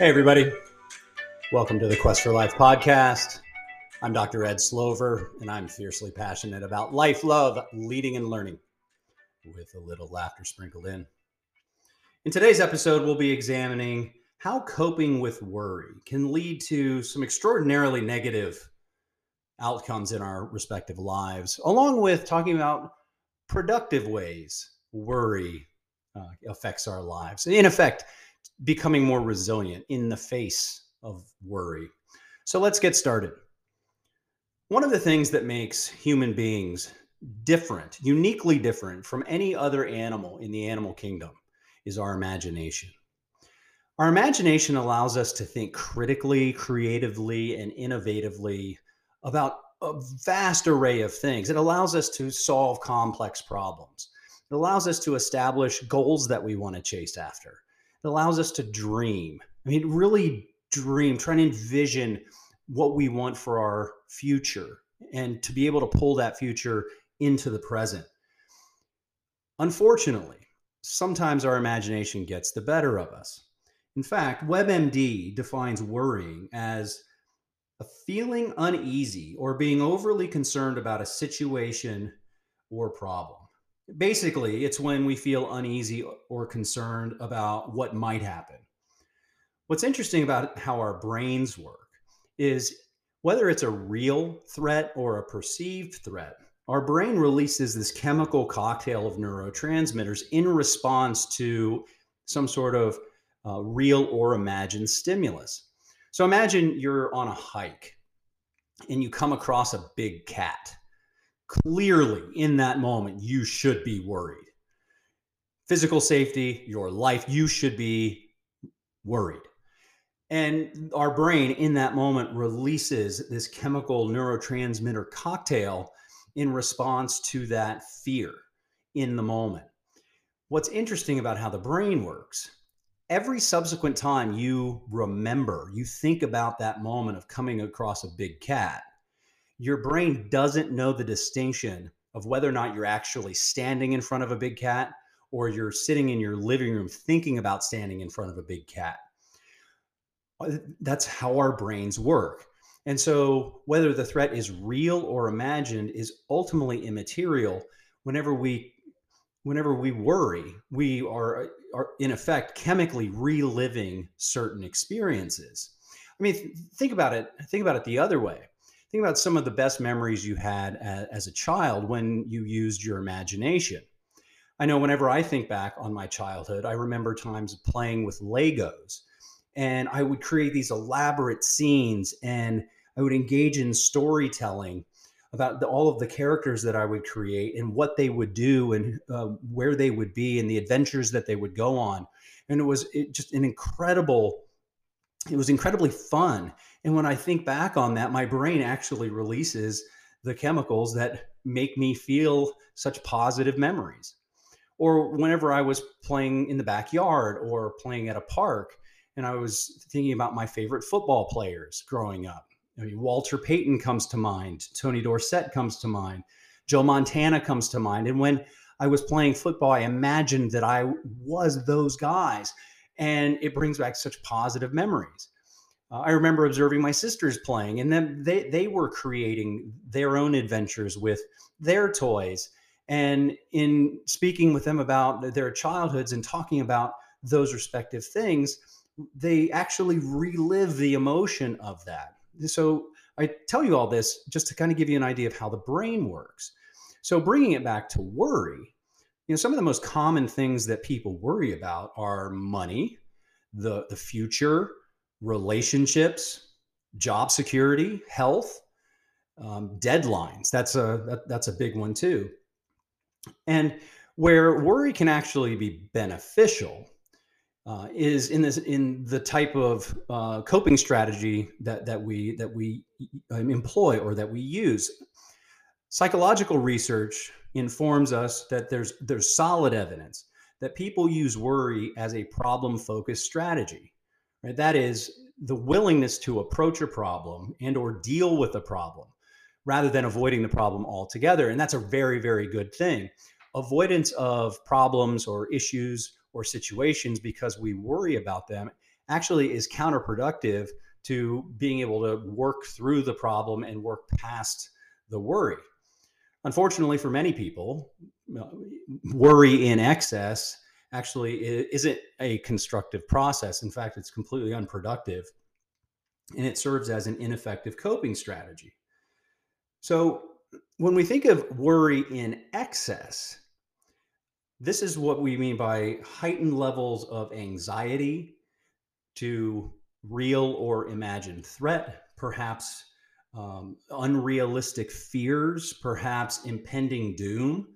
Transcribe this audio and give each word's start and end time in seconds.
Hey, 0.00 0.08
everybody. 0.08 0.50
Welcome 1.52 1.78
to 1.78 1.86
the 1.86 1.94
Quest 1.94 2.22
for 2.22 2.32
Life 2.32 2.54
podcast. 2.54 3.40
I'm 4.00 4.14
Dr. 4.14 4.46
Ed 4.46 4.58
Slover, 4.58 5.32
and 5.42 5.50
I'm 5.50 5.68
fiercely 5.68 6.10
passionate 6.10 6.62
about 6.62 6.94
life, 6.94 7.22
love, 7.22 7.62
leading, 7.74 8.16
and 8.16 8.26
learning 8.26 8.58
with 9.44 9.74
a 9.76 9.78
little 9.78 10.08
laughter 10.08 10.46
sprinkled 10.46 10.86
in. 10.86 11.04
In 12.24 12.32
today's 12.32 12.60
episode, 12.60 13.02
we'll 13.02 13.14
be 13.14 13.30
examining 13.30 14.14
how 14.38 14.60
coping 14.60 15.20
with 15.20 15.42
worry 15.42 15.92
can 16.06 16.32
lead 16.32 16.62
to 16.68 17.02
some 17.02 17.22
extraordinarily 17.22 18.00
negative 18.00 18.70
outcomes 19.60 20.12
in 20.12 20.22
our 20.22 20.46
respective 20.46 20.96
lives, 20.96 21.60
along 21.66 22.00
with 22.00 22.24
talking 22.24 22.56
about 22.56 22.92
productive 23.50 24.08
ways 24.08 24.70
worry 24.92 25.68
uh, 26.16 26.24
affects 26.48 26.88
our 26.88 27.02
lives. 27.02 27.46
In 27.46 27.66
effect, 27.66 28.04
becoming 28.64 29.04
more 29.04 29.20
resilient 29.20 29.84
in 29.88 30.08
the 30.08 30.16
face 30.16 30.82
of 31.02 31.24
worry. 31.44 31.88
So 32.44 32.58
let's 32.60 32.80
get 32.80 32.96
started. 32.96 33.32
One 34.68 34.84
of 34.84 34.90
the 34.90 34.98
things 34.98 35.30
that 35.30 35.44
makes 35.44 35.86
human 35.86 36.32
beings 36.32 36.92
different, 37.44 37.98
uniquely 38.00 38.58
different 38.58 39.04
from 39.04 39.24
any 39.26 39.54
other 39.54 39.86
animal 39.86 40.38
in 40.38 40.50
the 40.50 40.68
animal 40.68 40.94
kingdom, 40.94 41.30
is 41.84 41.98
our 41.98 42.14
imagination. 42.14 42.90
Our 43.98 44.08
imagination 44.08 44.76
allows 44.76 45.16
us 45.16 45.32
to 45.34 45.44
think 45.44 45.74
critically, 45.74 46.52
creatively, 46.52 47.56
and 47.56 47.72
innovatively 47.72 48.76
about 49.22 49.56
a 49.82 50.00
vast 50.24 50.66
array 50.68 51.02
of 51.02 51.12
things. 51.12 51.50
It 51.50 51.56
allows 51.56 51.94
us 51.94 52.08
to 52.10 52.30
solve 52.30 52.80
complex 52.80 53.42
problems. 53.42 54.08
It 54.50 54.54
allows 54.54 54.88
us 54.88 54.98
to 55.00 55.14
establish 55.14 55.80
goals 55.82 56.28
that 56.28 56.42
we 56.42 56.56
want 56.56 56.76
to 56.76 56.82
chase 56.82 57.16
after. 57.16 57.58
It 58.02 58.08
allows 58.08 58.38
us 58.38 58.50
to 58.52 58.62
dream. 58.62 59.40
I 59.66 59.68
mean, 59.68 59.90
really 59.90 60.48
dream, 60.72 61.18
try 61.18 61.34
and 61.34 61.42
envision 61.42 62.20
what 62.68 62.94
we 62.94 63.08
want 63.08 63.36
for 63.36 63.58
our 63.58 63.92
future 64.08 64.78
and 65.12 65.42
to 65.42 65.52
be 65.52 65.66
able 65.66 65.80
to 65.80 65.98
pull 65.98 66.14
that 66.16 66.38
future 66.38 66.86
into 67.18 67.50
the 67.50 67.58
present. 67.58 68.04
Unfortunately, 69.58 70.38
sometimes 70.82 71.44
our 71.44 71.56
imagination 71.56 72.24
gets 72.24 72.52
the 72.52 72.60
better 72.60 72.98
of 72.98 73.08
us. 73.08 73.46
In 73.96 74.02
fact, 74.02 74.46
WebMD 74.48 75.34
defines 75.34 75.82
worrying 75.82 76.48
as 76.52 77.02
a 77.80 77.84
feeling 78.06 78.54
uneasy 78.56 79.34
or 79.38 79.54
being 79.54 79.82
overly 79.82 80.28
concerned 80.28 80.78
about 80.78 81.02
a 81.02 81.06
situation 81.06 82.12
or 82.70 82.90
problem. 82.90 83.39
Basically, 83.98 84.64
it's 84.64 84.80
when 84.80 85.04
we 85.04 85.16
feel 85.16 85.54
uneasy 85.54 86.04
or 86.28 86.46
concerned 86.46 87.14
about 87.20 87.74
what 87.74 87.94
might 87.94 88.22
happen. 88.22 88.56
What's 89.66 89.84
interesting 89.84 90.22
about 90.22 90.58
how 90.58 90.80
our 90.80 91.00
brains 91.00 91.56
work 91.56 91.88
is 92.38 92.74
whether 93.22 93.50
it's 93.50 93.62
a 93.62 93.70
real 93.70 94.40
threat 94.54 94.92
or 94.96 95.18
a 95.18 95.26
perceived 95.26 95.96
threat, 96.04 96.36
our 96.68 96.80
brain 96.80 97.16
releases 97.16 97.74
this 97.74 97.92
chemical 97.92 98.46
cocktail 98.46 99.06
of 99.06 99.14
neurotransmitters 99.14 100.22
in 100.32 100.48
response 100.48 101.26
to 101.36 101.84
some 102.26 102.48
sort 102.48 102.74
of 102.74 102.96
uh, 103.46 103.60
real 103.60 104.04
or 104.10 104.34
imagined 104.34 104.88
stimulus. 104.88 105.68
So 106.12 106.24
imagine 106.24 106.78
you're 106.78 107.14
on 107.14 107.28
a 107.28 107.34
hike 107.34 107.96
and 108.88 109.02
you 109.02 109.10
come 109.10 109.32
across 109.32 109.74
a 109.74 109.84
big 109.96 110.26
cat. 110.26 110.74
Clearly, 111.50 112.22
in 112.36 112.56
that 112.58 112.78
moment, 112.78 113.20
you 113.20 113.44
should 113.44 113.82
be 113.82 114.06
worried. 114.06 114.46
Physical 115.68 116.00
safety, 116.00 116.64
your 116.68 116.90
life, 116.92 117.24
you 117.26 117.48
should 117.48 117.76
be 117.76 118.30
worried. 119.04 119.42
And 120.30 120.92
our 120.94 121.12
brain 121.12 121.50
in 121.50 121.74
that 121.74 121.96
moment 121.96 122.32
releases 122.36 123.28
this 123.28 123.48
chemical 123.48 124.08
neurotransmitter 124.08 125.10
cocktail 125.10 125.90
in 126.36 126.52
response 126.52 127.20
to 127.30 127.46
that 127.48 127.82
fear 128.04 128.32
in 128.94 129.16
the 129.16 129.22
moment. 129.22 129.66
What's 130.50 130.68
interesting 130.68 131.18
about 131.18 131.36
how 131.36 131.48
the 131.48 131.58
brain 131.58 132.04
works, 132.04 132.48
every 133.08 133.40
subsequent 133.40 133.96
time 133.96 134.34
you 134.34 134.82
remember, 134.88 135.68
you 135.74 135.84
think 135.84 136.22
about 136.22 136.60
that 136.60 136.80
moment 136.80 137.18
of 137.18 137.26
coming 137.26 137.62
across 137.62 138.04
a 138.04 138.16
big 138.16 138.40
cat, 138.40 138.82
your 139.60 139.76
brain 139.76 140.26
doesn't 140.30 140.72
know 140.72 140.90
the 140.90 141.04
distinction 141.04 141.90
of 142.14 142.24
whether 142.24 142.48
or 142.48 142.52
not 142.52 142.74
you're 142.74 142.86
actually 142.86 143.34
standing 143.34 143.92
in 143.92 144.00
front 144.00 144.24
of 144.24 144.32
a 144.32 144.36
big 144.36 144.56
cat 144.56 144.92
or 145.32 145.48
you're 145.50 145.70
sitting 145.70 146.08
in 146.08 146.18
your 146.18 146.34
living 146.34 146.72
room 146.72 146.88
thinking 146.88 147.38
about 147.38 147.62
standing 147.62 148.00
in 148.00 148.08
front 148.08 148.30
of 148.30 148.38
a 148.38 148.42
big 148.42 148.66
cat 148.66 148.96
uh, 150.40 150.52
that's 150.80 151.06
how 151.06 151.38
our 151.38 151.54
brains 151.54 151.98
work. 151.98 152.46
And 152.86 152.98
so, 152.98 153.60
whether 153.66 153.92
the 153.92 154.04
threat 154.04 154.32
is 154.32 154.50
real 154.50 155.02
or 155.02 155.28
imagined 155.28 155.90
is 155.90 156.22
ultimately 156.30 156.86
immaterial. 156.86 157.62
Whenever 158.04 158.32
we, 158.32 158.72
whenever 159.42 159.74
we 159.74 159.92
worry, 159.92 160.54
we 160.70 161.02
are, 161.02 161.50
are 161.74 161.88
in 162.00 162.10
effect 162.10 162.54
chemically 162.54 163.10
reliving 163.10 164.08
certain 164.16 164.64
experiences. 164.64 165.74
I 166.18 166.22
mean, 166.22 166.54
think 166.76 166.92
about 166.92 167.12
it. 167.12 167.30
Think 167.50 167.60
about 167.60 167.76
it 167.76 167.84
the 167.84 167.98
other 167.98 168.18
way. 168.18 168.49
Think 168.92 169.04
about 169.04 169.18
some 169.18 169.36
of 169.36 169.44
the 169.44 169.52
best 169.52 169.80
memories 169.80 170.26
you 170.26 170.34
had 170.34 170.76
as 170.76 171.28
a 171.28 171.32
child 171.32 171.88
when 171.88 172.24
you 172.26 172.44
used 172.44 172.82
your 172.82 172.98
imagination. 172.98 173.82
I 174.58 174.66
know 174.66 174.78
whenever 174.78 175.08
I 175.08 175.22
think 175.22 175.48
back 175.48 175.74
on 175.78 175.94
my 175.94 176.08
childhood, 176.08 176.64
I 176.64 176.72
remember 176.72 177.14
times 177.14 177.54
playing 177.64 178.04
with 178.04 178.20
Legos 178.20 179.02
and 179.54 179.88
I 179.92 180.02
would 180.02 180.20
create 180.20 180.52
these 180.52 180.72
elaborate 180.72 181.44
scenes 181.44 182.14
and 182.22 182.64
I 182.98 183.02
would 183.02 183.12
engage 183.12 183.58
in 183.58 183.72
storytelling 183.72 184.84
about 185.32 185.60
the, 185.60 185.66
all 185.66 185.88
of 185.88 186.00
the 186.00 186.06
characters 186.06 186.60
that 186.62 186.74
I 186.74 186.84
would 186.84 187.04
create 187.04 187.56
and 187.56 187.72
what 187.72 187.96
they 187.96 188.10
would 188.10 188.34
do 188.34 188.72
and 188.72 188.98
uh, 189.08 189.26
where 189.52 189.76
they 189.76 189.90
would 189.90 190.12
be 190.14 190.40
and 190.40 190.50
the 190.50 190.58
adventures 190.58 191.12
that 191.12 191.26
they 191.26 191.36
would 191.36 191.54
go 191.54 191.78
on. 191.78 192.06
And 192.48 192.60
it 192.60 192.64
was 192.64 192.86
it 192.92 193.14
just 193.14 193.32
an 193.32 193.44
incredible, 193.44 194.42
it 195.28 195.36
was 195.36 195.50
incredibly 195.50 195.90
fun. 195.90 196.52
And 196.84 196.94
when 196.94 197.04
I 197.04 197.14
think 197.14 197.44
back 197.44 197.76
on 197.76 197.94
that, 197.94 198.12
my 198.12 198.24
brain 198.24 198.62
actually 198.62 199.10
releases 199.10 199.84
the 200.22 200.34
chemicals 200.34 200.94
that 200.94 201.30
make 201.44 201.76
me 201.76 201.94
feel 201.94 202.52
such 202.74 203.02
positive 203.02 203.58
memories. 203.58 204.14
Or 204.78 205.14
whenever 205.14 205.52
I 205.52 205.60
was 205.60 205.82
playing 206.02 206.48
in 206.48 206.56
the 206.56 206.64
backyard 206.64 207.38
or 207.42 207.74
playing 207.80 208.08
at 208.08 208.16
a 208.16 208.22
park, 208.22 208.76
and 209.16 209.26
I 209.26 209.34
was 209.34 209.84
thinking 209.90 210.12
about 210.12 210.34
my 210.34 210.46
favorite 210.46 210.84
football 210.84 211.26
players 211.28 211.84
growing 211.86 212.26
up. 212.26 212.46
I 212.78 212.84
mean, 212.84 213.00
Walter 213.00 213.36
Payton 213.36 213.80
comes 213.80 214.06
to 214.06 214.16
mind, 214.16 214.64
Tony 214.74 215.02
Dorsett 215.02 215.52
comes 215.52 215.78
to 215.80 215.88
mind, 215.88 216.22
Joe 216.66 216.82
Montana 216.82 217.40
comes 217.40 217.68
to 217.70 217.80
mind. 217.80 218.06
And 218.06 218.18
when 218.18 218.42
I 218.78 218.86
was 218.86 219.02
playing 219.02 219.34
football, 219.34 219.72
I 219.72 219.80
imagined 219.80 220.52
that 220.52 220.64
I 220.64 220.90
was 221.20 221.66
those 221.66 221.96
guys. 221.96 222.54
And 223.00 223.38
it 223.42 223.54
brings 223.54 223.78
back 223.78 223.96
such 223.96 224.22
positive 224.22 224.72
memories. 224.72 225.28
Uh, 225.90 226.00
I 226.00 226.10
remember 226.10 226.46
observing 226.46 226.80
my 226.80 226.92
sisters 226.92 227.38
playing, 227.38 227.80
and 227.80 227.92
then 227.92 228.22
they, 228.22 228.48
they 228.48 228.68
were 228.68 228.88
creating 228.88 229.72
their 229.88 230.16
own 230.16 230.36
adventures 230.36 230.96
with 230.96 231.20
their 231.58 231.90
toys. 231.90 232.50
And 232.88 233.36
in 233.52 234.00
speaking 234.06 234.52
with 234.52 234.64
them 234.64 234.78
about 234.78 235.34
their 235.34 235.50
childhoods 235.50 236.12
and 236.12 236.22
talking 236.22 236.60
about 236.60 236.92
those 237.22 237.52
respective 237.52 238.04
things, 238.04 238.58
they 239.14 239.50
actually 239.50 239.98
relive 239.98 240.76
the 240.76 240.94
emotion 240.94 241.56
of 241.60 241.84
that. 241.86 242.16
So 242.46 242.86
I 243.18 243.30
tell 243.48 243.64
you 243.64 243.76
all 243.76 243.86
this 243.86 244.24
just 244.28 244.46
to 244.48 244.54
kind 244.54 244.70
of 244.70 244.78
give 244.78 244.88
you 244.88 244.96
an 244.96 245.02
idea 245.02 245.26
of 245.26 245.36
how 245.36 245.48
the 245.48 245.56
brain 245.56 246.08
works. 246.08 246.52
So 247.02 247.20
bringing 247.20 247.52
it 247.52 247.64
back 247.64 247.88
to 247.90 248.02
worry, 248.02 248.74
you 249.30 249.34
know, 249.34 249.36
some 249.36 249.52
of 249.52 249.56
the 249.56 249.62
most 249.62 249.84
common 249.84 250.26
things 250.26 250.66
that 250.66 250.82
people 250.82 251.16
worry 251.18 251.52
about 251.52 251.92
are 251.96 252.30
money, 252.30 252.98
the 253.54 253.86
the 253.88 253.94
future, 253.94 254.72
relationships, 255.20 256.54
job 256.96 257.30
security, 257.30 258.02
health, 258.08 258.60
um, 259.40 259.78
deadlines. 259.78 260.50
That's 260.50 260.74
a 260.74 261.04
that, 261.06 261.28
that's 261.28 261.46
a 261.46 261.52
big 261.52 261.76
one 261.76 261.94
too. 261.94 262.28
And 263.46 263.78
where 264.16 264.64
worry 264.64 264.92
can 264.92 265.06
actually 265.06 265.54
be 265.54 265.88
beneficial 265.94 266.90
uh, 267.66 267.86
is 267.94 268.30
in 268.30 268.42
this 268.42 268.58
in 268.58 269.04
the 269.04 269.20
type 269.20 269.54
of 269.54 269.96
uh, 270.10 270.42
coping 270.42 270.76
strategy 270.76 271.50
that 271.60 271.86
that 271.86 272.02
we 272.02 272.34
that 272.34 272.52
we 272.52 272.82
um, 273.30 273.48
employ 273.48 273.96
or 273.98 274.16
that 274.16 274.28
we 274.28 274.40
use. 274.40 274.90
Psychological 275.92 276.56
research 276.56 277.32
informs 277.54 278.12
us 278.12 278.46
that 278.48 278.70
there's 278.70 278.92
there's 279.00 279.34
solid 279.34 279.74
evidence 279.74 280.26
that 280.60 280.76
people 280.76 281.10
use 281.10 281.36
worry 281.36 281.90
as 281.96 282.14
a 282.14 282.22
problem 282.22 282.78
focused 282.78 283.26
strategy. 283.26 283.92
Right, 284.44 284.54
that 284.54 284.76
is 284.76 285.10
the 285.46 285.56
willingness 285.56 286.20
to 286.20 286.38
approach 286.38 286.80
a 286.80 286.86
problem 286.86 287.56
and 287.60 287.76
or 287.76 288.00
deal 288.02 288.36
with 288.36 288.54
a 288.54 288.60
problem 288.60 289.08
rather 289.64 289.90
than 289.90 290.04
avoiding 290.04 290.42
the 290.42 290.48
problem 290.48 290.86
altogether, 290.86 291.50
and 291.50 291.58
that's 291.58 291.74
a 291.74 291.80
very 291.80 292.20
very 292.20 292.46
good 292.46 292.72
thing. 292.72 293.10
Avoidance 293.56 294.12
of 294.12 294.64
problems 294.64 295.26
or 295.26 295.52
issues 295.52 296.12
or 296.32 296.44
situations 296.44 297.18
because 297.18 297.58
we 297.58 297.74
worry 297.74 298.14
about 298.14 298.46
them 298.46 298.70
actually 299.08 299.52
is 299.52 299.68
counterproductive 299.68 300.68
to 301.02 301.52
being 301.58 301.80
able 301.80 302.00
to 302.02 302.30
work 302.30 302.64
through 302.76 303.02
the 303.02 303.14
problem 303.14 303.64
and 303.64 303.82
work 303.82 304.08
past 304.10 304.70
the 305.08 305.18
worry. 305.18 305.56
Unfortunately, 306.44 306.98
for 306.98 307.10
many 307.10 307.32
people, 307.32 307.92
uh, 308.38 308.44
worry 309.12 309.66
in 309.66 309.78
excess 309.78 310.56
actually 310.92 311.44
isn't 311.72 311.98
a 312.20 312.38
constructive 312.38 313.06
process. 313.06 313.62
In 313.62 313.70
fact, 313.70 313.96
it's 313.96 314.10
completely 314.10 314.54
unproductive 314.54 315.24
and 316.36 316.46
it 316.46 316.58
serves 316.58 316.90
as 316.90 317.06
an 317.06 317.16
ineffective 317.20 317.76
coping 317.76 318.14
strategy. 318.14 318.72
So, 319.80 320.22
when 320.78 320.94
we 320.94 321.04
think 321.04 321.26
of 321.26 321.46
worry 321.58 322.04
in 322.10 322.42
excess, 322.52 323.40
this 324.58 324.82
is 324.82 324.98
what 324.98 325.22
we 325.22 325.36
mean 325.36 325.56
by 325.56 325.98
heightened 326.04 326.58
levels 326.58 327.04
of 327.08 327.32
anxiety 327.32 328.36
to 329.16 329.72
real 330.08 330.54
or 330.58 330.88
imagined 330.88 331.46
threat, 331.46 332.04
perhaps 332.16 332.84
um, 333.34 333.76
unrealistic 333.90 334.90
fears, 334.90 335.72
perhaps 335.72 336.44
impending 336.44 337.14
doom. 337.14 337.68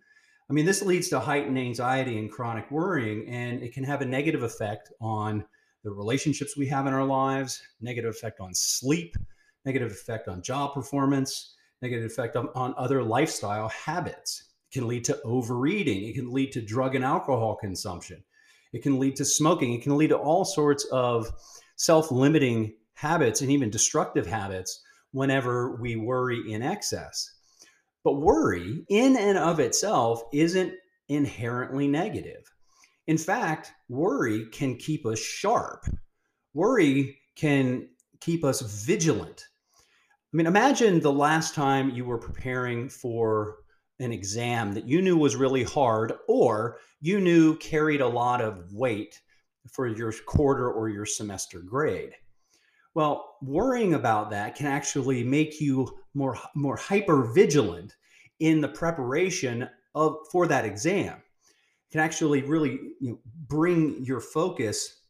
I 0.50 0.52
mean, 0.52 0.66
this 0.66 0.82
leads 0.82 1.08
to 1.08 1.20
heightened 1.20 1.58
anxiety 1.58 2.18
and 2.18 2.30
chronic 2.30 2.70
worrying, 2.70 3.26
and 3.28 3.62
it 3.62 3.72
can 3.72 3.84
have 3.84 4.02
a 4.02 4.06
negative 4.06 4.42
effect 4.42 4.92
on 5.00 5.44
the 5.84 5.90
relationships 5.90 6.56
we 6.56 6.66
have 6.66 6.86
in 6.86 6.92
our 6.92 7.04
lives, 7.04 7.62
negative 7.80 8.10
effect 8.10 8.40
on 8.40 8.54
sleep, 8.54 9.16
negative 9.64 9.90
effect 9.90 10.28
on 10.28 10.42
job 10.42 10.74
performance, 10.74 11.54
negative 11.82 12.04
effect 12.04 12.36
on, 12.36 12.48
on 12.54 12.74
other 12.76 13.02
lifestyle 13.02 13.68
habits. 13.68 14.44
It 14.70 14.78
can 14.78 14.88
lead 14.88 15.04
to 15.04 15.20
overeating. 15.22 16.04
It 16.04 16.14
can 16.14 16.32
lead 16.32 16.52
to 16.52 16.62
drug 16.62 16.94
and 16.94 17.04
alcohol 17.04 17.56
consumption. 17.56 18.22
It 18.72 18.82
can 18.82 18.98
lead 18.98 19.16
to 19.16 19.24
smoking. 19.24 19.72
It 19.72 19.82
can 19.82 19.96
lead 19.96 20.08
to 20.08 20.16
all 20.16 20.44
sorts 20.44 20.84
of 20.86 21.30
self 21.76 22.10
limiting 22.10 22.74
habits 22.94 23.40
and 23.40 23.50
even 23.50 23.70
destructive 23.70 24.26
habits 24.26 24.82
whenever 25.14 25.76
we 25.76 25.94
worry 25.94 26.42
in 26.52 26.60
excess. 26.60 27.30
But 28.02 28.14
worry, 28.14 28.84
in 28.88 29.16
and 29.16 29.38
of 29.38 29.60
itself, 29.60 30.22
isn't 30.32 30.74
inherently 31.08 31.86
negative. 31.86 32.42
In 33.06 33.16
fact, 33.16 33.70
worry 33.88 34.46
can 34.46 34.76
keep 34.76 35.06
us 35.06 35.20
sharp. 35.20 35.86
Worry 36.52 37.20
can 37.36 37.88
keep 38.20 38.44
us 38.44 38.60
vigilant. 38.60 39.46
I 40.32 40.36
mean, 40.36 40.46
imagine 40.46 40.98
the 40.98 41.12
last 41.12 41.54
time 41.54 41.90
you 41.90 42.04
were 42.04 42.18
preparing 42.18 42.88
for 42.88 43.58
an 44.00 44.10
exam 44.10 44.72
that 44.72 44.88
you 44.88 45.00
knew 45.00 45.16
was 45.16 45.36
really 45.36 45.62
hard 45.62 46.12
or 46.26 46.78
you 47.00 47.20
knew 47.20 47.56
carried 47.58 48.00
a 48.00 48.08
lot 48.08 48.40
of 48.40 48.72
weight 48.72 49.20
for 49.70 49.86
your 49.86 50.12
quarter 50.26 50.72
or 50.72 50.88
your 50.88 51.06
semester 51.06 51.60
grade. 51.60 52.14
Well, 52.94 53.36
worrying 53.42 53.94
about 53.94 54.30
that 54.30 54.54
can 54.54 54.66
actually 54.66 55.24
make 55.24 55.60
you 55.60 55.98
more 56.14 56.38
more 56.54 56.76
hyper 56.76 57.24
vigilant 57.24 57.96
in 58.38 58.60
the 58.60 58.68
preparation 58.68 59.68
of 59.94 60.16
for 60.30 60.46
that 60.46 60.64
exam. 60.64 61.14
It 61.16 61.92
can 61.92 62.00
actually 62.00 62.42
really 62.42 62.78
you 63.00 63.10
know, 63.10 63.18
bring 63.48 64.04
your 64.04 64.20
focus 64.20 65.00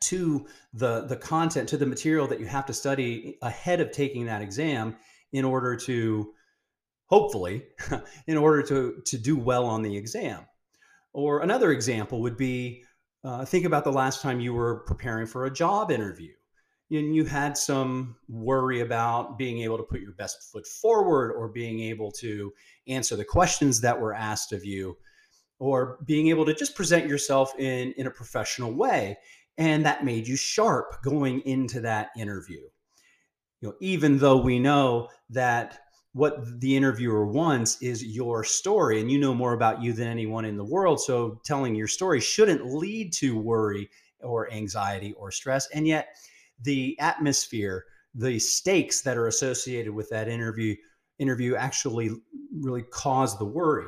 to 0.00 0.46
the 0.72 1.02
the 1.02 1.16
content 1.16 1.68
to 1.68 1.76
the 1.76 1.86
material 1.86 2.26
that 2.26 2.40
you 2.40 2.46
have 2.46 2.66
to 2.66 2.72
study 2.72 3.38
ahead 3.42 3.80
of 3.80 3.92
taking 3.92 4.26
that 4.26 4.42
exam 4.42 4.96
in 5.32 5.44
order 5.44 5.76
to 5.76 6.32
hopefully 7.06 7.64
in 8.26 8.36
order 8.36 8.62
to 8.62 9.00
to 9.04 9.18
do 9.18 9.36
well 9.36 9.64
on 9.64 9.82
the 9.82 9.96
exam 9.96 10.44
or 11.12 11.40
another 11.40 11.70
example 11.70 12.20
would 12.20 12.36
be 12.36 12.82
uh, 13.24 13.44
think 13.44 13.64
about 13.64 13.84
the 13.84 13.92
last 13.92 14.22
time 14.22 14.40
you 14.40 14.52
were 14.52 14.80
preparing 14.86 15.26
for 15.26 15.46
a 15.46 15.50
job 15.52 15.90
interview 15.90 16.32
you 16.88 17.24
had 17.24 17.56
some 17.56 18.16
worry 18.28 18.80
about 18.80 19.38
being 19.38 19.58
able 19.60 19.76
to 19.76 19.82
put 19.82 20.00
your 20.00 20.12
best 20.12 20.50
foot 20.52 20.66
forward 20.66 21.32
or 21.32 21.48
being 21.48 21.80
able 21.80 22.12
to 22.12 22.52
answer 22.86 23.16
the 23.16 23.24
questions 23.24 23.80
that 23.80 24.00
were 24.00 24.14
asked 24.14 24.52
of 24.52 24.64
you 24.64 24.96
or 25.58 25.98
being 26.04 26.28
able 26.28 26.44
to 26.44 26.54
just 26.54 26.76
present 26.76 27.08
yourself 27.08 27.52
in 27.58 27.92
in 27.96 28.06
a 28.06 28.10
professional 28.10 28.72
way. 28.72 29.16
And 29.58 29.84
that 29.86 30.04
made 30.04 30.28
you 30.28 30.36
sharp 30.36 31.02
going 31.02 31.40
into 31.40 31.80
that 31.80 32.10
interview. 32.16 32.60
You 33.60 33.68
know 33.68 33.74
even 33.80 34.18
though 34.18 34.36
we 34.36 34.58
know 34.58 35.08
that 35.30 35.80
what 36.12 36.60
the 36.60 36.76
interviewer 36.76 37.26
wants 37.26 37.82
is 37.82 38.04
your 38.04 38.44
story 38.44 39.00
and 39.00 39.10
you 39.10 39.18
know 39.18 39.34
more 39.34 39.54
about 39.54 39.82
you 39.82 39.92
than 39.92 40.08
anyone 40.08 40.46
in 40.46 40.56
the 40.56 40.64
world 40.64 40.98
so 40.98 41.38
telling 41.44 41.74
your 41.74 41.88
story 41.88 42.20
shouldn't 42.20 42.64
lead 42.64 43.12
to 43.12 43.38
worry 43.38 43.90
or 44.20 44.50
anxiety 44.52 45.12
or 45.14 45.30
stress. 45.30 45.68
And 45.70 45.86
yet 45.86 46.08
the 46.62 46.98
atmosphere 46.98 47.84
the 48.18 48.38
stakes 48.38 49.02
that 49.02 49.18
are 49.18 49.26
associated 49.26 49.92
with 49.92 50.08
that 50.08 50.26
interview 50.26 50.74
interview 51.18 51.54
actually 51.54 52.10
really 52.60 52.82
cause 52.82 53.38
the 53.38 53.44
worry. 53.44 53.86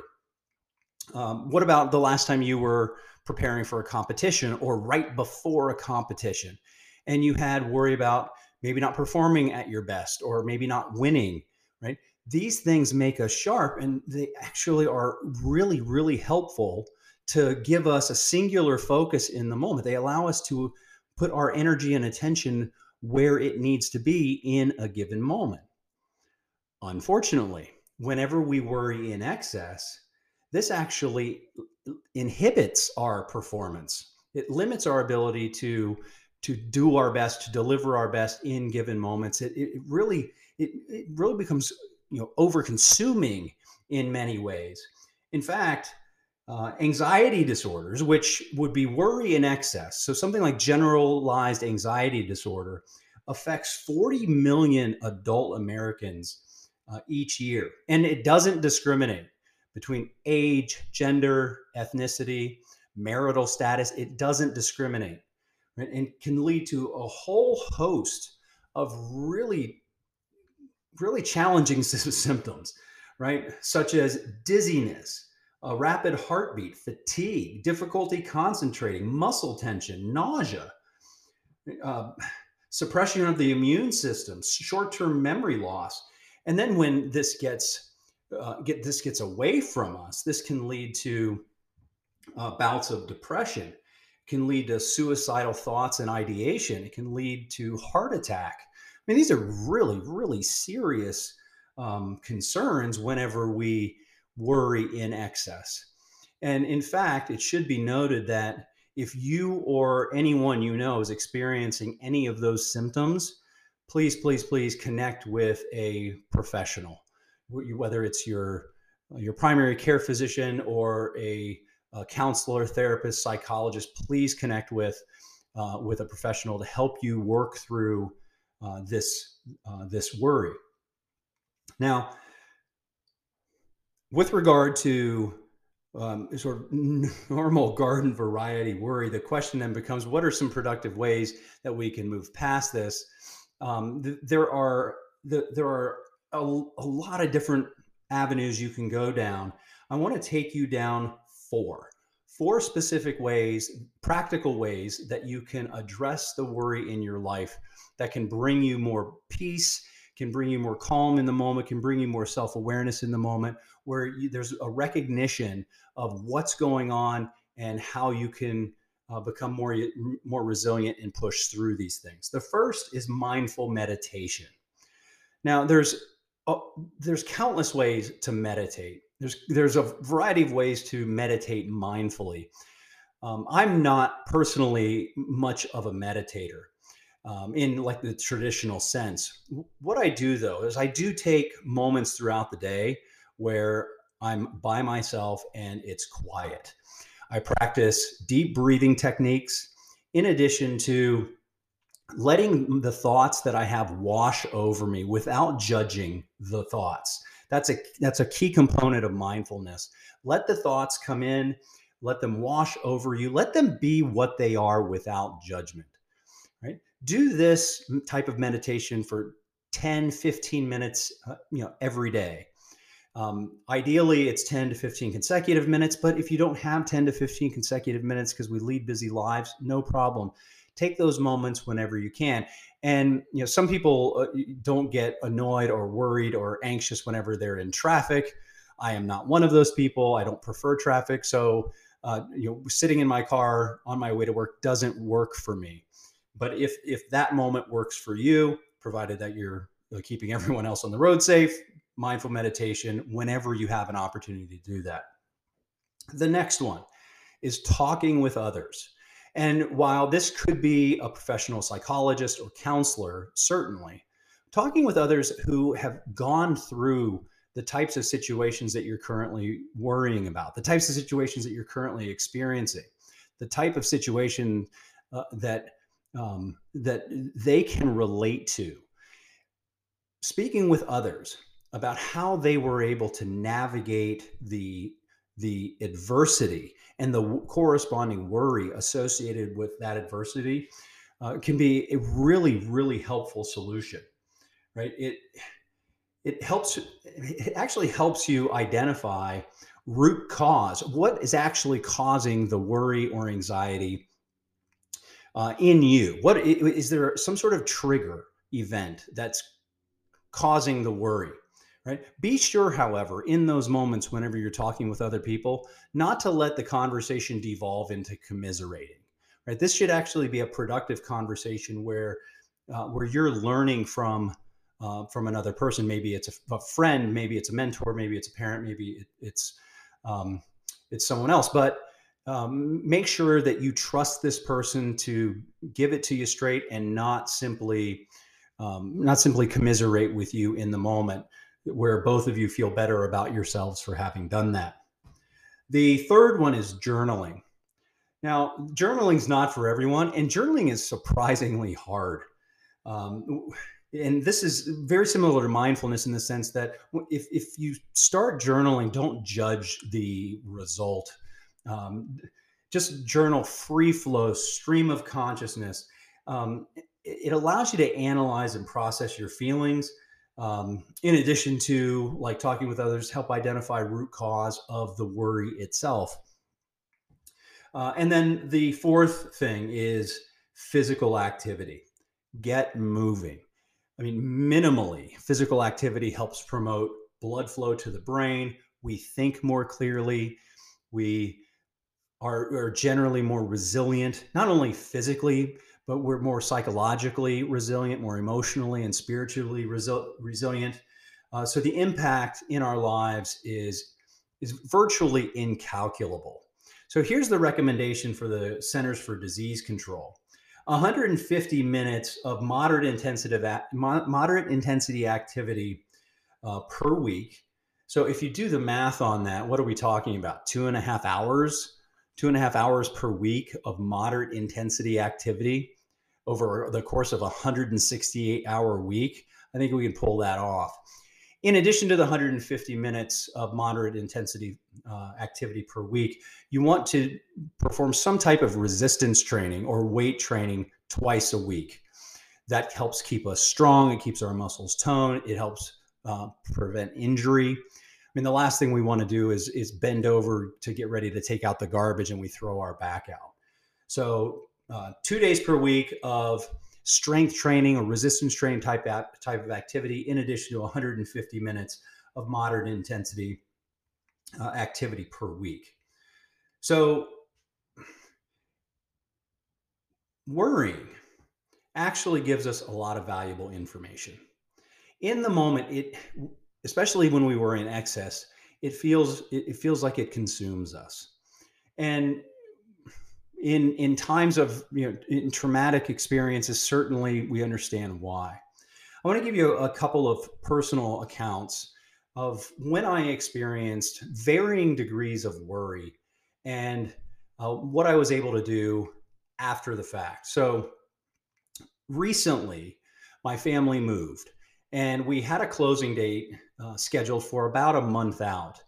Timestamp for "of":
68.75-68.91, 83.27-83.39, 92.91-93.07, 112.27-112.41, 136.63-136.67, 147.21-147.31, 165.97-166.25, 180.43-180.53, 185.67-185.87, 209.05-209.13, 218.29-218.39, 239.43-239.51, 267.97-268.07, 270.89-270.95, 273.77-273.85, 307.55-307.65, 342.27-342.37, 364.91-365.05, 374.69-374.97, 412.25-412.43, 423.65-423.79, 427.13-427.21, 433.37-433.55, 438.43-438.57, 456.03-456.45, 459.45-459.53, 462.17-462.27, 472.97-473.07, 484.39-484.65, 490.09-490.29, 492.17-492.51, 495.25-495.41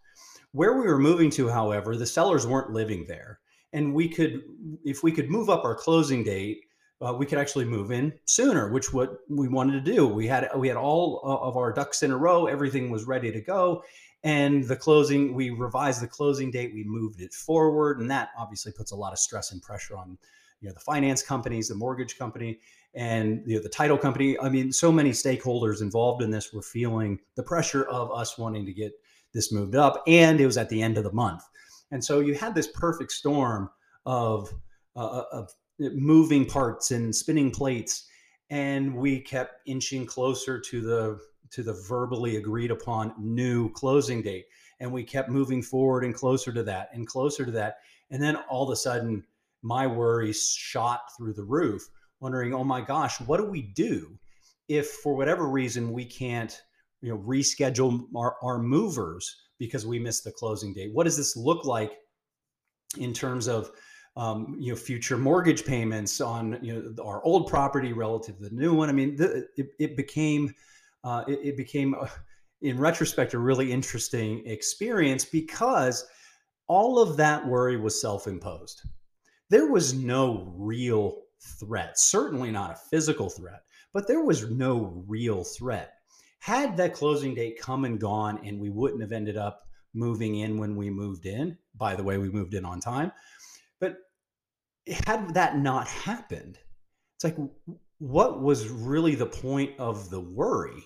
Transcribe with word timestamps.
Where 0.53 0.77
we 0.77 0.87
were 0.87 0.99
moving 0.99 1.29
to, 1.31 1.47
however, 1.47 1.95
the 1.95 2.05
sellers 2.05 2.45
weren't 2.45 2.71
living 2.71 3.05
there. 3.07 3.39
And 3.73 3.93
we 3.93 4.09
could, 4.09 4.41
if 4.83 5.01
we 5.01 5.11
could 5.11 5.29
move 5.29 5.49
up 5.49 5.63
our 5.63 5.75
closing 5.75 6.23
date, 6.23 6.65
uh, 7.01 7.13
we 7.13 7.25
could 7.25 7.39
actually 7.39 7.65
move 7.65 7.91
in 7.91 8.13
sooner, 8.25 8.69
which 8.71 8.93
what 8.93 9.17
we 9.29 9.47
wanted 9.47 9.83
to 9.83 9.91
do. 9.91 10.07
We 10.07 10.27
had 10.27 10.49
we 10.55 10.67
had 10.67 10.77
all 10.77 11.21
of 11.23 11.57
our 11.57 11.73
ducks 11.73 12.03
in 12.03 12.11
a 12.11 12.17
row. 12.17 12.45
Everything 12.45 12.91
was 12.91 13.05
ready 13.05 13.31
to 13.31 13.41
go, 13.41 13.83
and 14.23 14.63
the 14.65 14.75
closing 14.75 15.33
we 15.33 15.49
revised 15.49 16.01
the 16.01 16.07
closing 16.07 16.51
date. 16.51 16.73
We 16.73 16.83
moved 16.83 17.21
it 17.21 17.33
forward, 17.33 17.99
and 17.99 18.11
that 18.11 18.29
obviously 18.37 18.71
puts 18.71 18.91
a 18.91 18.95
lot 18.95 19.13
of 19.13 19.19
stress 19.19 19.51
and 19.51 19.61
pressure 19.63 19.97
on 19.97 20.17
you 20.61 20.67
know 20.67 20.73
the 20.73 20.79
finance 20.79 21.23
companies, 21.23 21.67
the 21.67 21.75
mortgage 21.75 22.17
company, 22.17 22.59
and 22.93 23.41
you 23.45 23.57
know, 23.57 23.63
the 23.63 23.69
title 23.69 23.97
company. 23.97 24.39
I 24.39 24.49
mean, 24.49 24.71
so 24.71 24.91
many 24.91 25.11
stakeholders 25.11 25.81
involved 25.81 26.21
in 26.21 26.31
this 26.31 26.53
were 26.53 26.61
feeling 26.61 27.19
the 27.35 27.43
pressure 27.43 27.83
of 27.85 28.11
us 28.11 28.37
wanting 28.37 28.65
to 28.65 28.73
get 28.73 28.93
this 29.33 29.51
moved 29.51 29.75
up, 29.75 30.03
and 30.07 30.39
it 30.39 30.45
was 30.45 30.57
at 30.57 30.69
the 30.69 30.81
end 30.81 30.97
of 30.97 31.03
the 31.03 31.13
month, 31.13 31.43
and 31.91 32.03
so 32.03 32.19
you 32.19 32.35
had 32.35 32.55
this 32.55 32.67
perfect 32.67 33.11
storm 33.11 33.69
of 34.05 34.49
uh, 34.95 35.23
of 35.31 35.49
moving 35.79 36.45
parts 36.45 36.91
and 36.91 37.15
spinning 37.15 37.49
plates, 37.49 38.07
and 38.49 38.95
we 38.95 39.19
kept 39.19 39.61
inching 39.65 40.05
closer 40.05 40.59
to 40.59 40.81
the 40.81 41.19
to 41.49 41.63
the 41.63 41.73
verbally 41.87 42.37
agreed 42.37 42.71
upon 42.71 43.13
new 43.17 43.71
closing 43.73 44.21
date, 44.21 44.45
and 44.79 44.91
we 44.91 45.03
kept 45.03 45.29
moving 45.29 45.61
forward 45.61 46.03
and 46.03 46.13
closer 46.13 46.51
to 46.53 46.63
that 46.63 46.89
and 46.93 47.07
closer 47.07 47.45
to 47.45 47.51
that, 47.51 47.77
and 48.11 48.21
then 48.21 48.35
all 48.49 48.63
of 48.63 48.69
a 48.69 48.75
sudden 48.75 49.23
my 49.61 49.87
worries 49.87 50.49
shot 50.49 51.01
through 51.17 51.33
the 51.33 51.43
roof 51.43 51.87
wondering, 52.19 52.53
oh 52.53 52.63
my 52.63 52.81
gosh, 52.81 53.19
what 53.21 53.37
do 53.37 53.45
we 53.45 53.61
do 53.61 54.17
if 54.69 54.87
for 54.87 55.15
whatever 55.15 55.49
reason 55.49 55.91
we 55.91 56.05
can't, 56.05 56.61
you 57.01 57.09
know, 57.09 57.17
reschedule 57.19 58.03
our, 58.15 58.35
our 58.41 58.59
movers 58.59 59.43
because 59.59 59.85
we 59.85 59.99
missed 59.99 60.23
the 60.23 60.31
closing 60.31 60.73
date? 60.73 60.91
What 60.93 61.03
does 61.03 61.17
this 61.17 61.35
look 61.35 61.65
like 61.65 61.91
in 62.97 63.13
terms 63.13 63.47
of 63.47 63.71
um, 64.17 64.57
you 64.59 64.71
know 64.71 64.75
future 64.75 65.17
mortgage 65.17 65.65
payments 65.65 66.19
on 66.19 66.59
you 66.61 66.73
know 66.97 67.03
our 67.03 67.23
old 67.23 67.47
property 67.47 67.93
relative 67.93 68.37
to 68.37 68.49
the 68.49 68.55
new 68.55 68.73
one? 68.73 68.89
I 68.89 68.91
mean, 68.91 69.15
the, 69.15 69.47
it, 69.57 69.69
it 69.79 69.97
became 69.97 70.53
uh, 71.03 71.23
it, 71.27 71.39
it 71.43 71.57
became 71.57 71.95
uh, 71.95 72.07
in 72.61 72.77
retrospect 72.77 73.33
a 73.33 73.39
really 73.39 73.71
interesting 73.71 74.45
experience 74.45 75.25
because 75.25 76.05
all 76.67 76.99
of 76.99 77.17
that 77.17 77.45
worry 77.45 77.77
was 77.77 77.99
self-imposed. 77.99 78.83
There 79.51 79.69
was 79.69 79.93
no 79.93 80.53
real 80.55 81.23
threat, 81.59 81.99
certainly 81.99 82.51
not 82.51 82.71
a 82.71 82.89
physical 82.89 83.29
threat, 83.29 83.63
but 83.91 84.07
there 84.07 84.23
was 84.23 84.49
no 84.49 85.03
real 85.05 85.43
threat. 85.43 85.91
Had 86.39 86.77
that 86.77 86.93
closing 86.93 87.35
date 87.35 87.59
come 87.59 87.83
and 87.83 87.99
gone 87.99 88.39
and 88.45 88.61
we 88.61 88.69
wouldn't 88.69 89.01
have 89.01 89.11
ended 89.11 89.35
up 89.35 89.67
moving 89.93 90.35
in 90.35 90.57
when 90.57 90.77
we 90.77 90.89
moved 90.89 91.25
in, 91.25 91.57
by 91.75 91.97
the 91.97 92.03
way, 92.03 92.17
we 92.17 92.29
moved 92.29 92.53
in 92.53 92.63
on 92.63 92.79
time, 92.79 93.11
but 93.81 93.97
had 95.05 95.33
that 95.33 95.57
not 95.57 95.85
happened, 95.85 96.57
it's 97.15 97.25
like, 97.25 97.35
what 97.97 98.41
was 98.41 98.69
really 98.69 99.15
the 99.15 99.25
point 99.25 99.77
of 99.79 100.09
the 100.09 100.21
worry? 100.21 100.81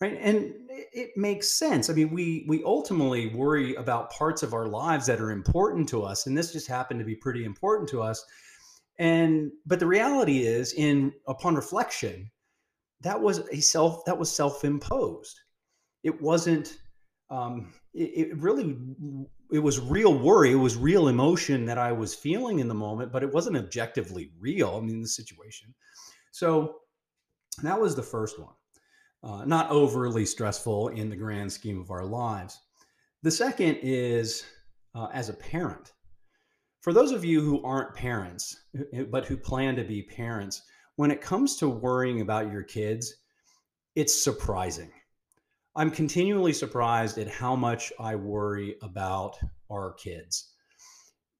Right. 0.00 0.18
And 0.18 0.54
it 0.70 1.10
makes 1.16 1.50
sense. 1.50 1.90
I 1.90 1.92
mean, 1.92 2.10
we 2.10 2.46
we 2.48 2.62
ultimately 2.64 3.34
worry 3.34 3.74
about 3.74 4.10
parts 4.10 4.42
of 4.42 4.54
our 4.54 4.66
lives 4.66 5.06
that 5.06 5.20
are 5.20 5.30
important 5.30 5.88
to 5.90 6.02
us. 6.02 6.26
And 6.26 6.36
this 6.36 6.52
just 6.52 6.66
happened 6.66 7.00
to 7.00 7.06
be 7.06 7.16
pretty 7.16 7.44
important 7.44 7.88
to 7.90 8.02
us 8.02 8.24
and 9.00 9.50
but 9.64 9.80
the 9.80 9.86
reality 9.86 10.40
is 10.40 10.74
in 10.74 11.12
upon 11.26 11.56
reflection 11.56 12.30
that 13.00 13.20
was 13.20 13.38
a 13.50 13.60
self 13.60 14.04
that 14.04 14.16
was 14.16 14.30
self-imposed 14.30 15.40
it 16.04 16.20
wasn't 16.20 16.78
um 17.30 17.72
it, 17.94 18.28
it 18.28 18.36
really 18.36 18.76
it 19.50 19.58
was 19.58 19.80
real 19.80 20.16
worry 20.16 20.52
it 20.52 20.56
was 20.56 20.76
real 20.76 21.08
emotion 21.08 21.64
that 21.64 21.78
i 21.78 21.90
was 21.90 22.14
feeling 22.14 22.58
in 22.58 22.68
the 22.68 22.74
moment 22.74 23.10
but 23.10 23.22
it 23.22 23.32
wasn't 23.32 23.56
objectively 23.56 24.30
real 24.38 24.76
i 24.76 24.80
mean 24.80 25.00
the 25.00 25.08
situation 25.08 25.74
so 26.30 26.76
that 27.62 27.80
was 27.80 27.96
the 27.96 28.02
first 28.02 28.38
one 28.38 28.54
uh, 29.22 29.44
not 29.44 29.70
overly 29.70 30.24
stressful 30.24 30.88
in 30.88 31.08
the 31.08 31.16
grand 31.16 31.52
scheme 31.52 31.80
of 31.80 31.90
our 31.90 32.04
lives 32.04 32.60
the 33.22 33.30
second 33.30 33.78
is 33.82 34.44
uh, 34.94 35.08
as 35.12 35.28
a 35.28 35.34
parent 35.34 35.92
for 36.80 36.94
those 36.94 37.12
of 37.12 37.24
you 37.26 37.42
who 37.42 37.62
aren't 37.62 37.94
parents, 37.94 38.64
but 39.10 39.26
who 39.26 39.36
plan 39.36 39.76
to 39.76 39.84
be 39.84 40.02
parents, 40.02 40.62
when 40.96 41.10
it 41.10 41.20
comes 41.20 41.56
to 41.56 41.68
worrying 41.68 42.22
about 42.22 42.50
your 42.50 42.62
kids, 42.62 43.16
it's 43.96 44.14
surprising. 44.14 44.90
I'm 45.76 45.90
continually 45.90 46.54
surprised 46.54 47.18
at 47.18 47.28
how 47.28 47.54
much 47.54 47.92
I 48.00 48.16
worry 48.16 48.76
about 48.82 49.38
our 49.70 49.92
kids. 49.92 50.54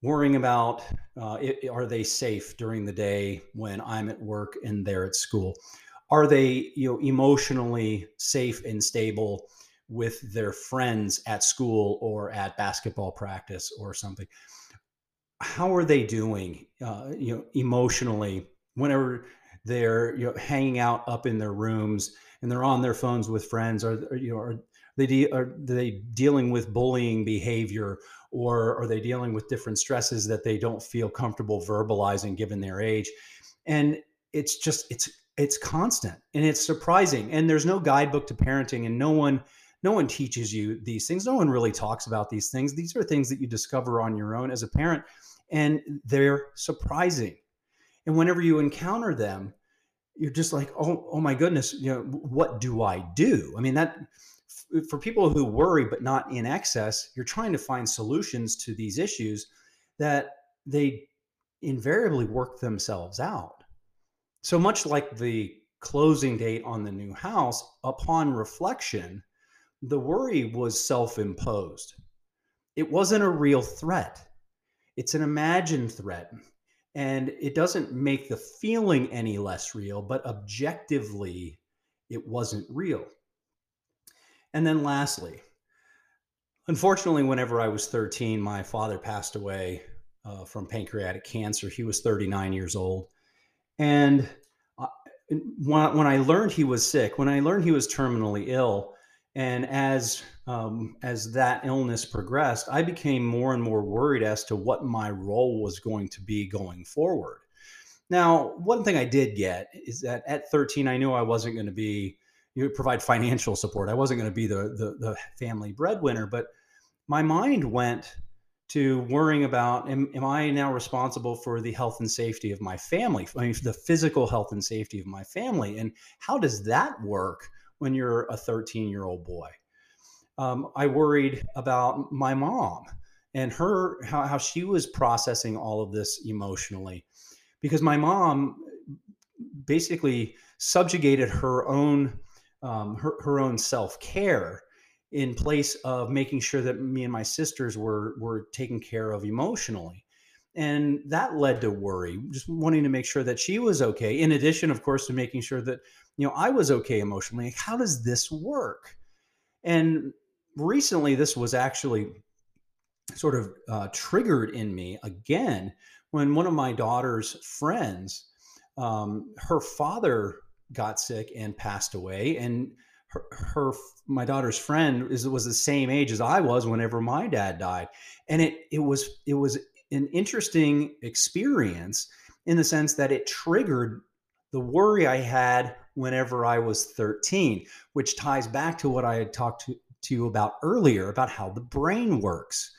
Worrying 0.03 0.37
about 0.37 0.83
uh, 1.21 1.38
it, 1.40 1.69
are 1.71 1.87
they 1.87 2.03
safe 2.03 2.57
during 2.59 2.85
the 2.85 2.93
day 2.93 3.43
when 3.55 3.81
I'm 3.81 4.11
at 4.11 4.21
work 4.21 4.57
and 4.62 4.87
they're 4.87 5.05
at 5.05 5.14
school? 5.14 5.55
Are 6.11 6.27
they, 6.27 6.73
you 6.75 6.92
know, 6.92 6.99
emotionally 7.01 8.07
safe 8.18 8.64
and 8.64 8.83
stable 8.83 9.46
with 9.88 10.20
their 10.33 10.53
friends 10.53 11.20
at 11.27 11.42
school 11.42 11.99
or 12.01 12.31
at 12.31 12.57
basketball 12.57 13.12
practice 13.12 13.73
or 13.79 13.94
something? 13.94 14.27
how 15.40 15.75
are 15.75 15.85
they 15.85 16.05
doing 16.05 16.66
uh, 16.85 17.11
you 17.16 17.35
know 17.35 17.44
emotionally 17.55 18.46
whenever 18.75 19.27
they're 19.64 20.14
you 20.16 20.27
know 20.27 20.35
hanging 20.35 20.79
out 20.79 21.03
up 21.09 21.27
in 21.27 21.38
their 21.38 21.53
rooms 21.53 22.14
and 22.42 22.51
they're 22.51 22.64
on 22.64 22.83
their 22.83 22.94
phones 22.94 23.29
with 23.29 23.46
friends 23.46 23.85
or, 23.85 24.16
you 24.16 24.31
know 24.31 24.38
are 24.38 24.57
they 24.96 25.07
de- 25.07 25.31
are 25.33 25.55
they 25.59 26.03
dealing 26.14 26.51
with 26.51 26.73
bullying 26.73 27.25
behavior 27.25 27.99
or 28.33 28.81
are 28.81 28.87
they 28.87 29.01
dealing 29.01 29.33
with 29.33 29.49
different 29.49 29.79
stresses 29.79 30.27
that 30.27 30.44
they 30.44 30.59
don't 30.59 30.83
feel 30.83 31.09
comfortable 31.09 31.64
verbalizing 31.66 32.37
given 32.37 32.61
their 32.61 32.81
age 32.81 33.11
and 33.66 33.96
it's 34.33 34.59
just 34.59 34.87
it's 34.90 35.09
it's 35.37 35.59
constant 35.59 36.16
and 36.35 36.45
it's 36.45 36.64
surprising 36.64 37.31
and 37.33 37.49
there's 37.49 37.66
no 37.66 37.79
guidebook 37.79 38.27
to 38.27 38.35
parenting 38.35 38.87
and 38.87 38.99
no 38.99 39.11
one 39.11 39.43
no 39.83 39.93
one 39.93 40.07
teaches 40.07 40.53
you 40.53 40.79
these 40.83 41.07
things 41.07 41.25
no 41.25 41.35
one 41.35 41.49
really 41.49 41.73
talks 41.73 42.07
about 42.07 42.29
these 42.29 42.51
things 42.51 42.75
these 42.75 42.95
are 42.97 43.03
things 43.03 43.29
that 43.29 43.40
you 43.40 43.47
discover 43.47 44.01
on 44.01 44.16
your 44.16 44.37
own 44.37 44.51
as 44.51 44.62
a 44.62 44.69
parent 44.69 45.03
and 45.51 45.81
they're 46.05 46.47
surprising. 46.55 47.37
And 48.07 48.16
whenever 48.16 48.40
you 48.40 48.59
encounter 48.59 49.14
them, 49.14 49.53
you're 50.16 50.31
just 50.31 50.53
like, 50.53 50.71
oh, 50.79 51.09
oh 51.12 51.21
my 51.21 51.35
goodness, 51.35 51.75
you 51.75 51.93
know, 51.93 52.03
what 52.03 52.61
do 52.61 52.83
I 52.83 53.05
do? 53.14 53.55
I 53.57 53.61
mean, 53.61 53.75
that 53.75 53.97
for 54.88 54.99
people 54.99 55.31
who 55.31 55.45
worry 55.45 55.85
but 55.85 56.03
not 56.03 56.31
in 56.33 56.47
excess, 56.47 57.11
you're 57.16 57.25
trying 57.25 57.53
to 57.53 57.59
find 57.59 57.88
solutions 57.88 58.57
to 58.64 58.75
these 58.75 58.99
issues 58.99 59.47
that 59.99 60.31
they 60.66 61.05
invariably 61.62 62.25
work 62.25 62.61
themselves 62.61 63.19
out. 63.19 63.60
So 64.42 64.59
much 64.59 64.87
like 64.87 65.16
the 65.16 65.55
closing 65.81 66.37
date 66.37 66.62
on 66.64 66.85
the 66.85 66.92
new 66.92 67.12
house, 67.12 67.64
upon 67.85 68.33
reflection, 68.33 69.22
the 69.83 69.98
worry 69.98 70.44
was 70.44 70.83
self 70.83 71.18
imposed. 71.18 71.94
It 72.76 72.90
wasn't 72.90 73.24
a 73.24 73.29
real 73.29 73.62
threat, 73.62 74.20
it's 74.96 75.14
an 75.14 75.22
imagined 75.22 75.92
threat. 75.92 76.33
And 76.96 77.29
it 77.40 77.55
doesn't 77.55 77.92
make 77.92 78.29
the 78.29 78.37
feeling 78.37 79.09
any 79.12 79.38
less 79.38 79.76
real, 79.76 80.03
but 80.03 80.26
objectively, 80.26 81.61
it 82.09 82.26
wasn't 82.26 82.66
real. 82.68 83.05
And 84.55 84.66
then 84.66 84.83
lastly, 84.83 85.40
unfortunately, 86.66 87.22
whenever 87.22 87.61
I 87.61 87.68
was 87.68 87.87
13, 87.87 88.40
my 88.40 88.64
father 88.64 88.98
passed 88.98 89.37
away 89.37 89.83
uh, 90.24 90.44
from 90.44 90.66
pancreatic 90.66 91.22
cancer. 91.22 91.68
He 91.68 91.85
was 91.85 92.00
39 92.00 92.53
years 92.53 92.74
old. 92.74 93.07
And 93.81 94.29
uh, 94.79 94.87
when, 95.31 95.97
when 95.97 96.07
I 96.07 96.19
learned 96.19 96.53
he 96.53 96.64
was 96.64 96.88
sick, 96.88 97.19
when 97.19 97.31
I 97.31 97.40
learned 97.40 97.64
he 97.64 97.73
was 97.73 97.88
terminally 97.88 98.49
ill, 98.49 98.95
and 99.35 99.66
as 99.66 100.23
um, 100.47 100.97
as 101.03 101.33
that 101.33 101.64
illness 101.64 102.05
progressed, 102.05 102.69
I 102.71 102.83
became 102.83 103.25
more 103.25 103.55
and 103.55 103.62
more 103.62 103.83
worried 103.83 104.23
as 104.23 104.45
to 104.45 104.57
what 104.57 104.85
my 104.85 105.11
role 105.11 105.62
was 105.62 105.79
going 105.79 106.09
to 106.09 106.21
be 106.21 106.47
going 106.47 106.85
forward. 106.85 107.38
Now, 108.11 108.55
one 108.59 108.85
thing 108.85 108.99
I 108.99 109.05
did 109.07 109.35
get 109.35 109.69
is 109.73 110.03
that 110.03 110.25
at 110.27 110.51
13, 110.51 110.87
I 110.87 110.99
knew 110.99 111.12
I 111.12 111.23
wasn't 111.23 111.55
going 111.55 111.66
to 111.66 111.73
be 111.73 112.19
you 112.55 112.64
know, 112.64 112.71
provide 112.75 113.03
financial 113.03 113.57
support. 113.57 113.88
I 113.88 113.95
wasn't 113.95 114.21
going 114.21 114.31
to 114.31 114.35
be 114.35 114.47
the, 114.47 114.75
the 114.77 114.97
the 114.99 115.16
family 115.38 115.73
breadwinner, 115.73 116.27
but 116.27 116.49
my 117.09 117.23
mind 117.23 117.64
went 117.64 118.14
to 118.70 119.00
worrying 119.02 119.44
about 119.44 119.90
am, 119.90 120.09
am 120.14 120.24
I 120.24 120.48
now 120.50 120.72
responsible 120.72 121.35
for 121.35 121.61
the 121.61 121.72
health 121.72 121.96
and 121.98 122.11
safety 122.11 122.52
of 122.52 122.61
my 122.61 122.76
family, 122.76 123.26
I 123.37 123.40
mean, 123.42 123.54
the 123.62 123.72
physical 123.72 124.26
health 124.28 124.52
and 124.52 124.64
safety 124.64 125.00
of 125.00 125.06
my 125.06 125.24
family, 125.24 125.78
and 125.78 125.92
how 126.20 126.38
does 126.38 126.62
that 126.64 127.00
work 127.02 127.48
when 127.78 127.94
you're 127.94 128.26
a 128.30 128.37
13 128.37 128.88
year 128.88 129.04
old 129.04 129.24
boy? 129.24 129.48
Um, 130.38 130.68
I 130.76 130.87
worried 130.87 131.44
about 131.56 132.12
my 132.12 132.33
mom 132.33 132.85
and 133.35 133.52
her 133.52 134.02
how, 134.04 134.22
how 134.22 134.38
she 134.38 134.64
was 134.64 134.87
processing 134.87 135.56
all 135.56 135.83
of 135.83 135.92
this 135.92 136.22
emotionally, 136.24 137.04
because 137.61 137.83
my 137.83 137.96
mom 137.96 138.56
basically 139.66 140.37
subjugated 140.59 141.28
her 141.28 141.66
own 141.66 142.18
um, 142.62 142.96
her, 142.96 143.14
her 143.22 143.40
own 143.40 143.59
self 143.59 143.98
care 143.98 144.62
in 145.12 145.35
place 145.35 145.75
of 145.77 146.11
making 146.11 146.40
sure 146.40 146.61
that 146.62 146.81
me 146.81 147.05
and 147.05 147.12
my 147.12 147.23
sisters 147.23 147.77
were 147.77 148.14
were 148.18 148.46
taken 148.53 148.79
care 148.79 149.12
of 149.12 149.25
emotionally. 149.25 150.05
And 150.55 151.01
that 151.07 151.37
led 151.37 151.61
to 151.61 151.70
worry 151.70 152.20
just 152.31 152.49
wanting 152.49 152.83
to 152.83 152.88
make 152.88 153.07
sure 153.07 153.23
that 153.23 153.38
she 153.38 153.59
was 153.59 153.83
okay 153.83 154.20
in 154.20 154.33
addition 154.33 154.70
of 154.70 154.83
course 154.83 155.07
to 155.07 155.12
making 155.12 155.42
sure 155.42 155.62
that 155.62 155.81
you 156.16 156.27
know 156.27 156.35
i 156.37 156.51
was 156.51 156.70
okay 156.70 157.01
emotionally. 157.01 157.46
Like, 157.46 157.57
how 157.57 157.77
does 157.77 158.03
this 158.05 158.31
work? 158.31 158.96
And 159.64 160.12
recently 160.57 161.14
this 161.14 161.37
was 161.37 161.55
actually 161.55 162.11
sort 163.14 163.35
of 163.35 163.51
uh, 163.68 163.88
triggered 163.92 164.51
in 164.51 164.75
me 164.75 164.99
again 165.03 165.73
when 166.12 166.35
one 166.35 166.46
of 166.46 166.53
my 166.53 166.73
daughter's 166.73 167.37
friends 167.44 168.29
um, 168.79 169.35
her 169.37 169.61
father 169.61 170.37
got 170.73 171.01
sick 171.01 171.33
and 171.37 171.57
passed 171.57 171.94
away 171.94 172.37
and 172.38 172.70
her, 173.11 173.25
her 173.31 173.73
my 174.07 174.25
daughter's 174.25 174.59
friend 174.59 175.11
is 175.11 175.29
was 175.29 175.44
the 175.44 175.55
same 175.55 175.90
age 175.90 176.12
as 176.12 176.20
I 176.20 176.40
was 176.40 176.66
whenever 176.66 177.01
my 177.01 177.27
dad 177.27 177.59
died, 177.59 177.88
and 178.29 178.40
it 178.40 178.66
it 178.70 178.79
was 178.79 179.20
it 179.27 179.35
was 179.35 179.59
an 179.92 180.09
interesting 180.12 180.94
experience 181.03 182.09
in 182.46 182.57
the 182.57 182.64
sense 182.64 182.94
that 182.94 183.12
it 183.12 183.27
triggered 183.27 184.01
the 184.53 184.61
worry 184.61 185.07
I 185.07 185.16
had 185.16 185.77
whenever 185.94 186.44
I 186.44 186.59
was 186.59 186.92
13, 186.92 187.66
which 187.92 188.16
ties 188.16 188.46
back 188.46 188.79
to 188.79 188.88
what 188.88 189.05
I 189.05 189.16
had 189.16 189.33
talked 189.33 189.66
to, 189.66 189.77
to 190.03 190.14
you 190.14 190.27
about 190.27 190.55
earlier 190.62 191.09
about 191.09 191.31
how 191.31 191.51
the 191.51 191.61
brain 191.61 192.20
works. 192.20 192.73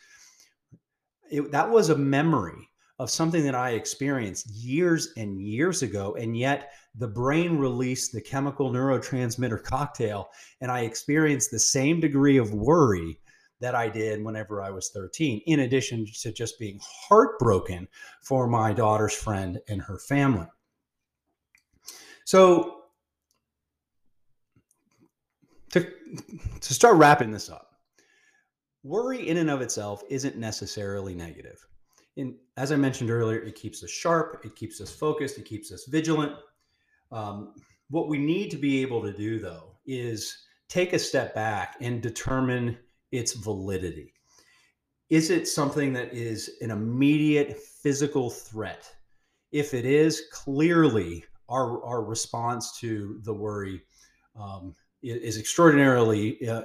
It, 1.30 1.52
that 1.52 1.70
was 1.70 1.90
a 1.90 1.98
memory 1.98 2.70
of 3.00 3.10
something 3.10 3.44
that 3.44 3.56
I 3.56 3.72
experienced 3.72 4.50
years 4.50 5.14
and 5.18 5.42
years 5.42 5.82
ago. 5.82 6.16
And 6.16 6.38
yet 6.38 6.72
the 6.96 7.08
brain 7.08 7.58
released 7.58 8.12
the 8.12 8.22
chemical 8.22 8.72
neurotransmitter 8.72 9.64
cocktail, 9.64 10.30
and 10.60 10.70
I 10.70 10.82
experienced 10.82 11.52
the 11.52 11.60
same 11.60 12.00
degree 12.00 12.38
of 12.38 12.54
worry 12.54 13.20
that 13.62 13.76
I 13.76 13.88
did 13.88 14.24
whenever 14.24 14.62
I 14.62 14.72
was 14.72 14.90
13, 14.90 15.42
in 15.46 15.62
addition 15.62 16.06
to 16.22 16.32
just 16.32 16.60
being 16.60 16.80
heartbroken 16.84 17.88
for 18.22 18.48
my 18.48 18.74
daughter's 18.74 19.14
friend 19.14 19.60
and 19.70 19.82
her 19.82 20.00
family. 20.00 20.48
So, 22.26 22.82
to, 25.72 25.88
to 26.60 26.74
start 26.74 26.98
wrapping 26.98 27.32
this 27.32 27.50
up, 27.50 27.72
worry 28.84 29.30
in 29.30 29.38
and 29.38 29.50
of 29.50 29.62
itself 29.62 30.04
isn't 30.10 30.38
necessarily 30.38 31.14
negative. 31.14 31.66
and 32.18 32.36
as 32.58 32.72
I 32.72 32.76
mentioned 32.76 33.12
earlier, 33.12 33.40
it 33.40 33.56
keeps 33.56 33.84
us 33.84 33.92
sharp, 33.92 34.42
it 34.44 34.56
keeps 34.56 34.82
us 34.82 34.92
focused, 34.92 35.38
it 35.38 35.46
keeps 35.46 35.72
us 35.72 35.86
vigilant. 35.86 36.34
Um, 37.12 37.54
what 37.90 38.08
we 38.08 38.18
need 38.18 38.52
to 38.52 38.58
be 38.58 38.82
able 38.82 39.02
to 39.02 39.12
do, 39.12 39.40
though, 39.40 39.76
is 39.86 40.46
take 40.70 40.94
a 40.94 41.00
step 41.00 41.36
back 41.36 41.76
and 41.82 42.02
determine 42.02 42.78
its 43.12 43.34
validity. 43.34 44.14
Is 45.10 45.30
it 45.30 45.48
something 45.48 45.92
that 45.94 46.14
is 46.14 46.58
an 46.62 46.72
immediate 46.72 47.58
physical 47.58 48.30
threat? 48.30 48.90
If 49.52 49.74
it 49.74 49.84
is, 49.84 50.24
clearly 50.32 51.26
our, 51.50 51.84
our 51.84 52.02
response 52.02 52.80
to 52.80 53.20
the 53.24 53.34
worry 53.34 53.82
um, 54.40 54.74
is 55.04 55.38
extraordinarily 55.38 56.48
uh, 56.48 56.62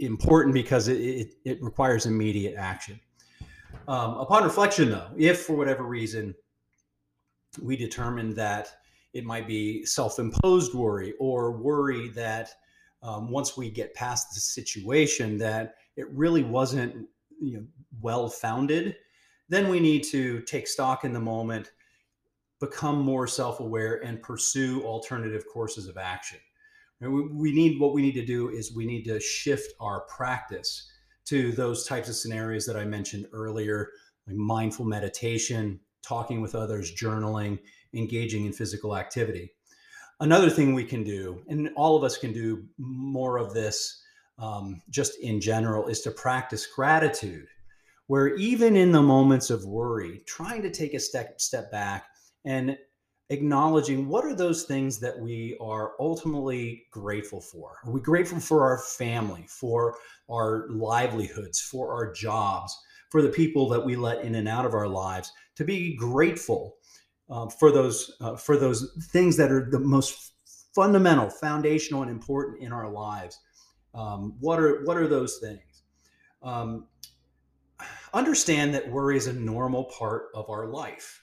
important 0.00 0.54
because 0.54 0.88
it, 0.88 0.96
it, 0.96 1.34
it 1.44 1.62
requires 1.62 2.06
immediate 2.06 2.54
action. 2.56 2.98
Um, 3.86 4.14
upon 4.14 4.44
reflection, 4.44 4.90
though, 4.90 5.10
if 5.18 5.42
for 5.42 5.54
whatever 5.54 5.84
reason 5.84 6.34
we 7.60 7.76
determine 7.76 8.34
that 8.34 8.72
it 9.12 9.24
might 9.24 9.46
be 9.46 9.84
self-imposed 9.84 10.74
worry 10.74 11.14
or 11.18 11.52
worry 11.52 12.08
that 12.10 12.50
um, 13.02 13.30
once 13.30 13.56
we 13.56 13.70
get 13.70 13.94
past 13.94 14.34
the 14.34 14.40
situation 14.40 15.38
that 15.38 15.74
it 15.96 16.08
really 16.10 16.42
wasn't 16.42 17.08
you 17.40 17.54
know, 17.54 17.64
well 18.00 18.28
founded, 18.28 18.96
then 19.48 19.68
we 19.68 19.80
need 19.80 20.04
to 20.04 20.40
take 20.42 20.68
stock 20.68 21.04
in 21.04 21.12
the 21.12 21.20
moment, 21.20 21.72
become 22.60 23.00
more 23.00 23.26
self-aware, 23.26 24.04
and 24.04 24.22
pursue 24.22 24.82
alternative 24.84 25.44
courses 25.52 25.88
of 25.88 25.96
action. 25.96 26.38
We 27.00 27.52
need 27.52 27.80
what 27.80 27.94
we 27.94 28.02
need 28.02 28.14
to 28.14 28.26
do 28.26 28.50
is 28.50 28.74
we 28.74 28.84
need 28.84 29.04
to 29.04 29.18
shift 29.18 29.72
our 29.80 30.02
practice 30.02 30.90
to 31.26 31.52
those 31.52 31.86
types 31.86 32.10
of 32.10 32.16
scenarios 32.16 32.66
that 32.66 32.76
I 32.76 32.84
mentioned 32.84 33.26
earlier, 33.32 33.90
like 34.26 34.36
mindful 34.36 34.84
meditation, 34.84 35.80
talking 36.02 36.42
with 36.42 36.54
others, 36.54 36.94
journaling, 36.94 37.58
engaging 37.94 38.46
in 38.46 38.52
physical 38.52 38.96
activity. 38.96 39.52
Another 40.20 40.50
thing 40.50 40.74
we 40.74 40.84
can 40.84 41.02
do, 41.02 41.42
and 41.48 41.70
all 41.76 41.96
of 41.96 42.04
us 42.04 42.18
can 42.18 42.32
do 42.32 42.64
more 42.78 43.38
of 43.38 43.54
this 43.54 44.02
um, 44.38 44.82
just 44.90 45.18
in 45.20 45.40
general, 45.40 45.88
is 45.88 46.02
to 46.02 46.10
practice 46.10 46.66
gratitude, 46.66 47.46
where 48.06 48.34
even 48.36 48.76
in 48.76 48.92
the 48.92 49.02
moments 49.02 49.50
of 49.50 49.64
worry, 49.64 50.22
trying 50.26 50.62
to 50.62 50.70
take 50.70 50.94
a 50.94 51.00
step 51.00 51.40
step 51.40 51.70
back 51.70 52.04
and 52.44 52.76
acknowledging 53.30 54.08
what 54.08 54.24
are 54.24 54.34
those 54.34 54.64
things 54.64 54.98
that 54.98 55.18
we 55.18 55.56
are 55.60 55.92
ultimately 56.00 56.84
grateful 56.90 57.40
for? 57.40 57.78
Are 57.84 57.92
we 57.92 58.00
grateful 58.00 58.40
for 58.40 58.62
our 58.68 58.78
family, 58.78 59.46
for 59.48 59.96
our 60.28 60.66
livelihoods, 60.68 61.60
for 61.60 61.92
our 61.92 62.12
jobs, 62.12 62.76
for 63.10 63.22
the 63.22 63.28
people 63.28 63.68
that 63.68 63.84
we 63.84 63.96
let 63.96 64.24
in 64.24 64.34
and 64.34 64.48
out 64.48 64.66
of 64.66 64.74
our 64.74 64.88
lives? 64.88 65.32
To 65.56 65.64
be 65.64 65.96
grateful 65.96 66.76
uh, 67.30 67.48
for 67.48 67.70
those 67.70 68.16
uh, 68.20 68.36
for 68.36 68.56
those 68.56 68.92
things 69.12 69.36
that 69.36 69.50
are 69.50 69.68
the 69.70 69.80
most 69.80 70.32
fundamental, 70.74 71.30
foundational, 71.30 72.02
and 72.02 72.10
important 72.10 72.62
in 72.62 72.72
our 72.72 72.90
lives. 72.90 73.38
Um, 73.94 74.36
what 74.40 74.58
are 74.58 74.84
what 74.84 74.96
are 74.96 75.08
those 75.08 75.38
things? 75.38 75.82
Um, 76.42 76.86
understand 78.12 78.74
that 78.74 78.90
worry 78.90 79.16
is 79.16 79.26
a 79.26 79.32
normal 79.32 79.84
part 79.84 80.28
of 80.34 80.50
our 80.50 80.66
life 80.66 81.22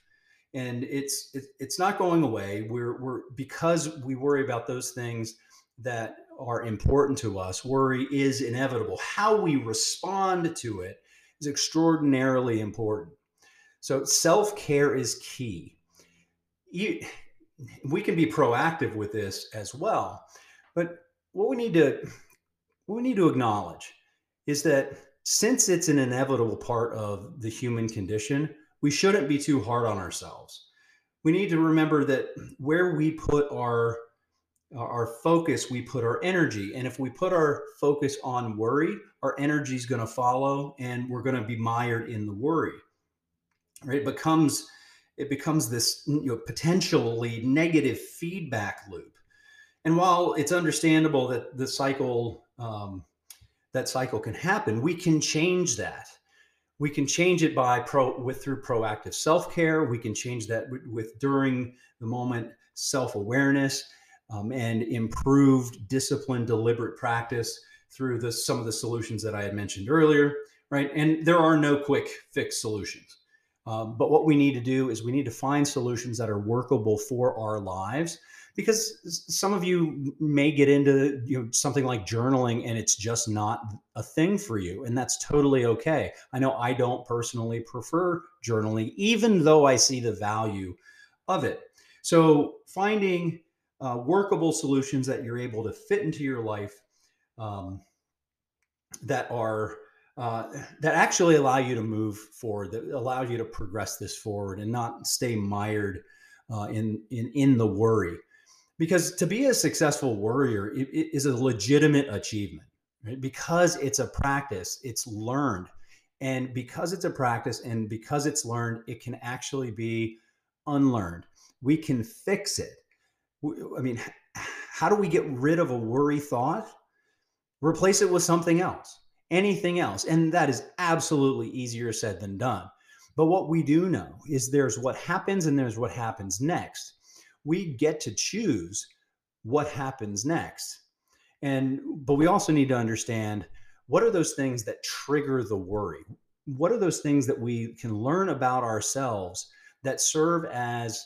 and 0.54 0.84
it's 0.86 1.30
it, 1.34 1.46
it's 1.60 1.80
not 1.80 1.98
going 1.98 2.24
away. 2.24 2.68
We're 2.70 3.00
we're 3.00 3.22
because 3.36 3.98
we 4.00 4.16
worry 4.16 4.44
about 4.44 4.68
those 4.68 4.92
things 4.92 5.36
that 5.80 6.16
are 6.40 6.64
important 6.64 7.18
to 7.20 7.40
us. 7.40 7.64
Worry 7.64 8.08
is 8.12 8.42
inevitable. 8.42 9.00
How 9.02 9.40
we 9.40 9.56
respond 9.58 10.56
to 10.58 10.82
it 10.82 10.98
is 11.40 11.48
extraordinarily 11.48 12.62
important. 12.62 13.16
So 13.82 14.04
self 14.04 14.56
care 14.56 14.96
is 14.96 15.16
key. 15.16 15.77
You, 16.72 17.02
we 17.86 18.02
can 18.02 18.16
be 18.16 18.26
proactive 18.26 18.96
with 18.96 19.12
this 19.12 19.48
as 19.54 19.74
well, 19.74 20.24
but 20.76 21.00
what 21.32 21.50
we 21.50 21.56
need 21.56 21.74
to 21.74 22.08
what 22.86 22.96
we 22.96 23.02
need 23.04 23.18
to 23.18 23.28
acknowledge 23.28 23.94
is 24.46 24.64
that 24.64 24.98
since 25.24 25.68
it's 25.68 25.90
an 25.90 26.00
inevitable 26.00 26.56
part 26.56 26.94
of 26.94 27.42
the 27.42 27.50
human 27.50 27.90
condition, 27.90 28.50
we 28.82 28.90
shouldn't 28.90 29.28
be 29.28 29.38
too 29.38 29.62
hard 29.62 29.86
on 29.86 29.98
ourselves. 29.98 30.68
We 31.24 31.34
need 31.34 31.50
to 31.50 31.60
remember 31.60 32.06
that 32.06 32.28
where 32.58 32.96
we 32.96 33.12
put 33.12 33.52
our 33.52 33.98
our 34.76 35.08
focus, 35.24 35.70
we 35.70 35.82
put 35.82 36.04
our 36.04 36.22
energy. 36.24 36.74
And 36.76 36.86
if 36.86 37.00
we 37.00 37.10
put 37.10 37.32
our 37.32 37.64
focus 37.80 38.18
on 38.24 38.58
worry, 38.58 38.96
our 39.24 39.36
energy 39.40 39.76
is 39.76 39.86
going 39.86 40.02
to 40.02 40.08
follow 40.08 40.76
and 40.80 41.10
we're 41.10 41.22
going 41.22 41.36
to 41.36 41.42
be 41.42 41.56
mired 41.56 42.10
in 42.10 42.26
the 42.26 42.34
worry. 42.34 42.74
Right? 43.84 44.00
It 44.00 44.06
becomes 44.06 44.68
it 45.18 45.30
becomes 45.30 45.70
this 45.70 46.04
you 46.06 46.26
know, 46.26 46.38
potentially 46.38 47.42
negative 47.44 48.00
feedback 48.00 48.82
loop. 48.90 49.18
And 49.86 49.98
while 49.98 50.34
it's 50.34 50.52
understandable 50.52 51.28
that 51.30 51.58
the 51.58 51.68
cycle 51.68 52.46
um, 52.60 53.04
that 53.74 53.90
cycle 53.90 54.20
can 54.20 54.34
happen, 54.34 54.82
we 54.82 54.96
can 54.96 55.22
change 55.22 55.78
that. 55.78 56.08
We 56.80 56.90
can 56.90 57.08
change 57.08 57.44
it 57.44 57.56
by 57.56 57.80
pro 57.80 58.20
with 58.20 58.44
through 58.44 58.62
proactive 58.62 59.14
self 59.14 59.54
care. 59.54 59.84
We 59.86 59.98
can 59.98 60.14
change 60.14 60.48
that 60.48 60.66
with, 60.88 61.18
during 61.20 61.76
the 62.00 62.06
moment 62.06 62.52
self 62.74 63.16
awareness 63.16 63.84
um, 64.30 64.52
and 64.52 64.84
improved 64.84 65.88
discipline, 65.88 66.46
deliberate 66.46 66.98
practice 66.98 67.60
through 67.90 68.20
the, 68.20 68.32
some 68.32 68.60
of 68.60 68.66
the 68.66 68.72
solutions 68.72 69.24
that 69.24 69.34
I 69.34 69.44
had 69.44 69.54
mentioned 69.54 69.90
earlier. 69.90 70.34
Right, 70.70 70.92
and 70.94 71.26
there 71.26 71.38
are 71.38 71.56
no 71.56 71.78
quick 71.78 72.10
fix 72.34 72.60
solutions. 72.62 73.17
Um, 73.68 73.98
but 73.98 74.10
what 74.10 74.26
we 74.26 74.36
need 74.36 74.54
to 74.54 74.62
do 74.62 74.90
is 74.90 75.04
we 75.04 75.12
need 75.12 75.26
to 75.26 75.32
find 75.32 75.68
solutions 75.68 76.18
that 76.18 76.30
are 76.30 76.40
workable 76.40 76.98
for 76.98 77.38
our 77.38 77.60
lives 77.60 78.18
because 78.56 78.98
some 79.28 79.54
of 79.54 79.64
you 79.64 80.16
may 80.22 80.52
get 80.52 80.70
into 80.70 81.22
you 81.26 81.38
know 81.38 81.50
something 81.52 81.84
like 81.84 82.08
journaling 82.08 82.68
and 82.68 82.78
it's 82.78 82.96
just 82.96 83.28
not 83.28 83.62
a 83.96 84.02
thing 84.02 84.38
for 84.38 84.58
you 84.58 84.86
and 84.86 84.98
that's 84.98 85.24
totally 85.24 85.66
okay. 85.66 86.14
I 86.34 86.40
know 86.40 86.54
i 86.54 86.72
don't 86.72 87.06
personally 87.06 87.60
prefer 87.60 88.24
journaling 88.44 88.94
even 88.96 89.44
though 89.44 89.66
i 89.66 89.76
see 89.76 90.00
the 90.00 90.14
value 90.14 90.74
of 91.28 91.44
it. 91.44 91.62
So 92.02 92.56
finding 92.68 93.42
uh, 93.82 94.02
workable 94.04 94.54
solutions 94.54 95.06
that 95.08 95.26
you're 95.26 95.38
able 95.38 95.64
to 95.66 95.74
fit 95.74 96.04
into 96.04 96.24
your 96.24 96.42
life 96.42 96.74
um, 97.38 97.82
that 99.04 99.30
are 99.30 99.78
uh, 100.18 100.48
that 100.82 100.96
actually 100.96 101.36
allow 101.36 101.58
you 101.58 101.76
to 101.76 101.84
move 101.84 102.18
forward, 102.18 102.72
that 102.72 102.84
allow 102.86 103.22
you 103.22 103.38
to 103.38 103.46
progress 103.46 103.98
this 103.98 104.18
forward, 104.18 104.60
and 104.60 104.72
not 104.72 105.06
stay 105.06 105.36
mired 105.36 106.02
uh, 106.52 106.64
in 106.64 107.02
in 107.12 107.32
in 107.36 107.58
the 107.58 107.68
worry. 107.68 108.18
Because 108.80 109.16
to 109.16 109.28
be 109.28 109.46
a 109.46 109.54
successful 109.54 110.16
warrior 110.16 110.70
it, 110.70 110.90
it 110.92 111.16
is 111.16 111.26
a 111.26 111.36
legitimate 111.36 112.08
achievement, 112.10 112.68
right? 113.06 113.22
Because 113.22 113.76
it's 113.78 114.00
a 114.00 114.08
practice, 114.08 114.80
it's 114.84 115.06
learned, 115.06 115.68
and 116.20 116.52
because 116.52 116.94
it's 116.94 117.06
a 117.06 117.12
practice, 117.12 117.62
and 117.62 117.88
because 117.88 118.26
it's 118.26 118.44
learned, 118.44 118.84
it 118.88 119.04
can 119.04 119.20
actually 119.22 119.70
be 119.70 120.18
unlearned. 120.66 121.28
We 121.62 121.78
can 121.78 122.04
fix 122.04 122.58
it. 122.58 122.74
I 123.46 123.82
mean, 123.82 124.00
how 124.34 124.90
do 124.90 124.96
we 124.96 125.08
get 125.08 125.28
rid 125.28 125.60
of 125.60 125.70
a 125.70 125.78
worry 125.78 126.20
thought? 126.20 126.68
Replace 127.62 128.02
it 128.02 128.10
with 128.10 128.24
something 128.24 128.62
else 128.62 129.00
anything 129.32 129.80
else. 129.80 130.06
And 130.06 130.34
that 130.34 130.50
is 130.50 130.64
absolutely 130.78 131.50
easier 131.50 131.92
said 131.92 132.20
than 132.20 132.38
done. 132.38 132.70
But 133.16 133.26
what 133.26 133.50
we 133.50 133.64
do 133.64 133.90
know 133.90 134.16
is 134.30 134.52
there's 134.52 134.78
what 134.78 134.96
happens 134.96 135.48
and 135.48 135.58
there's 135.58 135.78
what 135.78 135.92
happens 135.92 136.40
next. 136.40 136.94
We 137.44 137.74
get 137.74 138.00
to 138.02 138.14
choose 138.14 138.86
what 139.44 139.70
happens 139.70 140.26
next. 140.26 140.82
And 141.42 141.80
but 142.06 142.16
we 142.16 142.28
also 142.28 142.52
need 142.52 142.70
to 142.70 142.78
understand 142.78 143.48
what 143.88 144.04
are 144.04 144.12
those 144.12 144.34
things 144.34 144.64
that 144.66 144.84
trigger 144.84 145.44
the 145.44 145.56
worry? 145.56 146.04
What 146.46 146.72
are 146.72 146.80
those 146.80 147.00
things 147.00 147.26
that 147.28 147.40
we 147.40 147.74
can 147.76 147.96
learn 147.96 148.30
about 148.30 148.64
ourselves 148.64 149.50
that 149.84 150.02
serve 150.02 150.46
as 150.46 151.04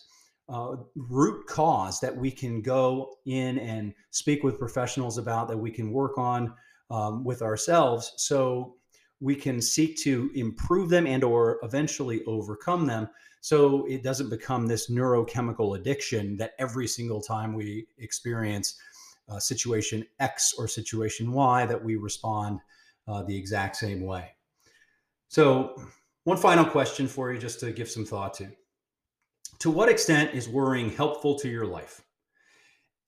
uh, 0.49 0.75
root 0.95 1.45
cause 1.47 1.99
that 1.99 2.15
we 2.15 2.31
can 2.31 2.61
go 2.61 3.15
in 3.25 3.57
and 3.59 3.93
speak 4.09 4.43
with 4.43 4.59
professionals 4.59 5.17
about 5.17 5.47
that 5.47 5.57
we 5.57 5.71
can 5.71 5.91
work 5.91 6.17
on 6.17 6.53
um, 6.91 7.23
with 7.23 7.41
ourselves. 7.41 8.13
So 8.17 8.75
we 9.19 9.35
can 9.35 9.61
seek 9.61 9.97
to 10.01 10.29
improve 10.35 10.89
them 10.89 11.07
and 11.07 11.23
or 11.23 11.59
eventually 11.63 12.23
overcome 12.25 12.85
them. 12.85 13.07
So 13.39 13.85
it 13.85 14.03
doesn't 14.03 14.29
become 14.29 14.67
this 14.67 14.89
neurochemical 14.89 15.77
addiction 15.77 16.37
that 16.37 16.51
every 16.59 16.87
single 16.87 17.21
time 17.21 17.53
we 17.53 17.87
experience 17.97 18.79
uh, 19.29 19.39
situation 19.39 20.05
x 20.19 20.53
or 20.57 20.67
situation 20.67 21.31
y 21.31 21.65
that 21.65 21.81
we 21.81 21.95
respond 21.95 22.59
uh, 23.07 23.23
the 23.23 23.35
exact 23.35 23.77
same 23.77 24.01
way. 24.01 24.31
So 25.29 25.75
one 26.25 26.37
final 26.37 26.65
question 26.65 27.07
for 27.07 27.31
you 27.31 27.39
just 27.39 27.59
to 27.61 27.71
give 27.71 27.89
some 27.89 28.05
thought 28.05 28.33
to. 28.35 28.49
To 29.59 29.71
what 29.71 29.89
extent 29.89 30.33
is 30.33 30.49
worrying 30.49 30.89
helpful 30.89 31.37
to 31.39 31.47
your 31.47 31.65
life? 31.65 32.01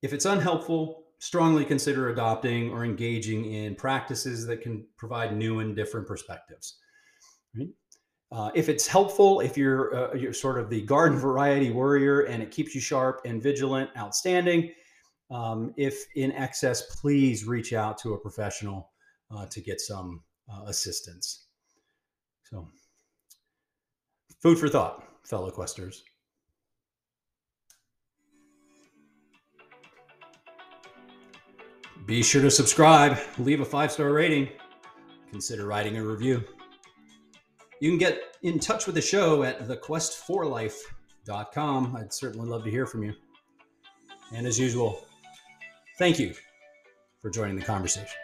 If 0.02 0.14
it's 0.14 0.26
unhelpful 0.26 1.03
strongly 1.24 1.64
consider 1.64 2.10
adopting 2.10 2.70
or 2.70 2.84
engaging 2.84 3.46
in 3.46 3.76
practices 3.76 4.46
that 4.46 4.60
can 4.60 4.86
provide 4.98 5.34
new 5.38 5.60
and 5.60 5.74
different 5.74 6.06
perspectives. 6.06 6.80
Right? 7.58 7.70
Uh, 8.30 8.52
if 8.56 8.68
it's 8.68 8.86
helpful, 8.86 9.40
if 9.40 9.56
you're 9.56 9.96
uh, 9.96 10.14
you're 10.16 10.34
sort 10.34 10.60
of 10.60 10.70
the 10.70 10.82
garden 10.82 11.18
variety 11.18 11.72
warrior 11.72 12.22
and 12.24 12.44
it 12.44 12.52
keeps 12.52 12.76
you 12.76 12.82
sharp 12.82 13.22
and 13.24 13.42
vigilant, 13.42 13.90
outstanding. 13.98 14.74
Um, 15.32 15.74
if 15.78 15.96
in 16.18 16.34
excess, 16.34 16.94
please 16.98 17.46
reach 17.46 17.72
out 17.72 17.98
to 18.00 18.16
a 18.16 18.20
professional 18.20 18.92
uh, 19.32 19.46
to 19.46 19.62
get 19.62 19.80
some 19.80 20.24
uh, 20.52 20.64
assistance. 20.66 21.46
So, 22.44 22.68
food 24.42 24.60
for 24.60 24.68
thought, 24.68 25.08
fellow 25.24 25.52
questers. 25.52 26.04
Be 32.06 32.22
sure 32.22 32.42
to 32.42 32.52
subscribe, 32.52 33.18
leave 33.38 33.62
a 33.62 33.66
five 33.66 33.90
star 33.92 34.12
rating, 34.12 34.50
consider 35.32 35.66
writing 35.66 35.96
a 35.98 36.04
review. 36.04 36.44
You 37.80 37.92
can 37.92 37.98
get 37.98 38.36
in 38.42 38.60
touch 38.60 38.86
with 38.86 38.96
the 38.96 39.02
show 39.02 39.44
at 39.44 39.66
thequest4life.com. 39.68 41.96
I'd 41.96 42.14
certainly 42.14 42.48
love 42.48 42.66
to 42.66 42.72
hear 42.72 42.86
from 42.86 43.04
you. 43.04 43.14
And 44.34 44.46
as 44.46 44.60
usual, 44.60 45.08
thank 45.98 46.20
you 46.20 46.34
for 47.22 47.30
joining 47.30 47.56
the 47.56 47.64
conversation. 47.64 48.18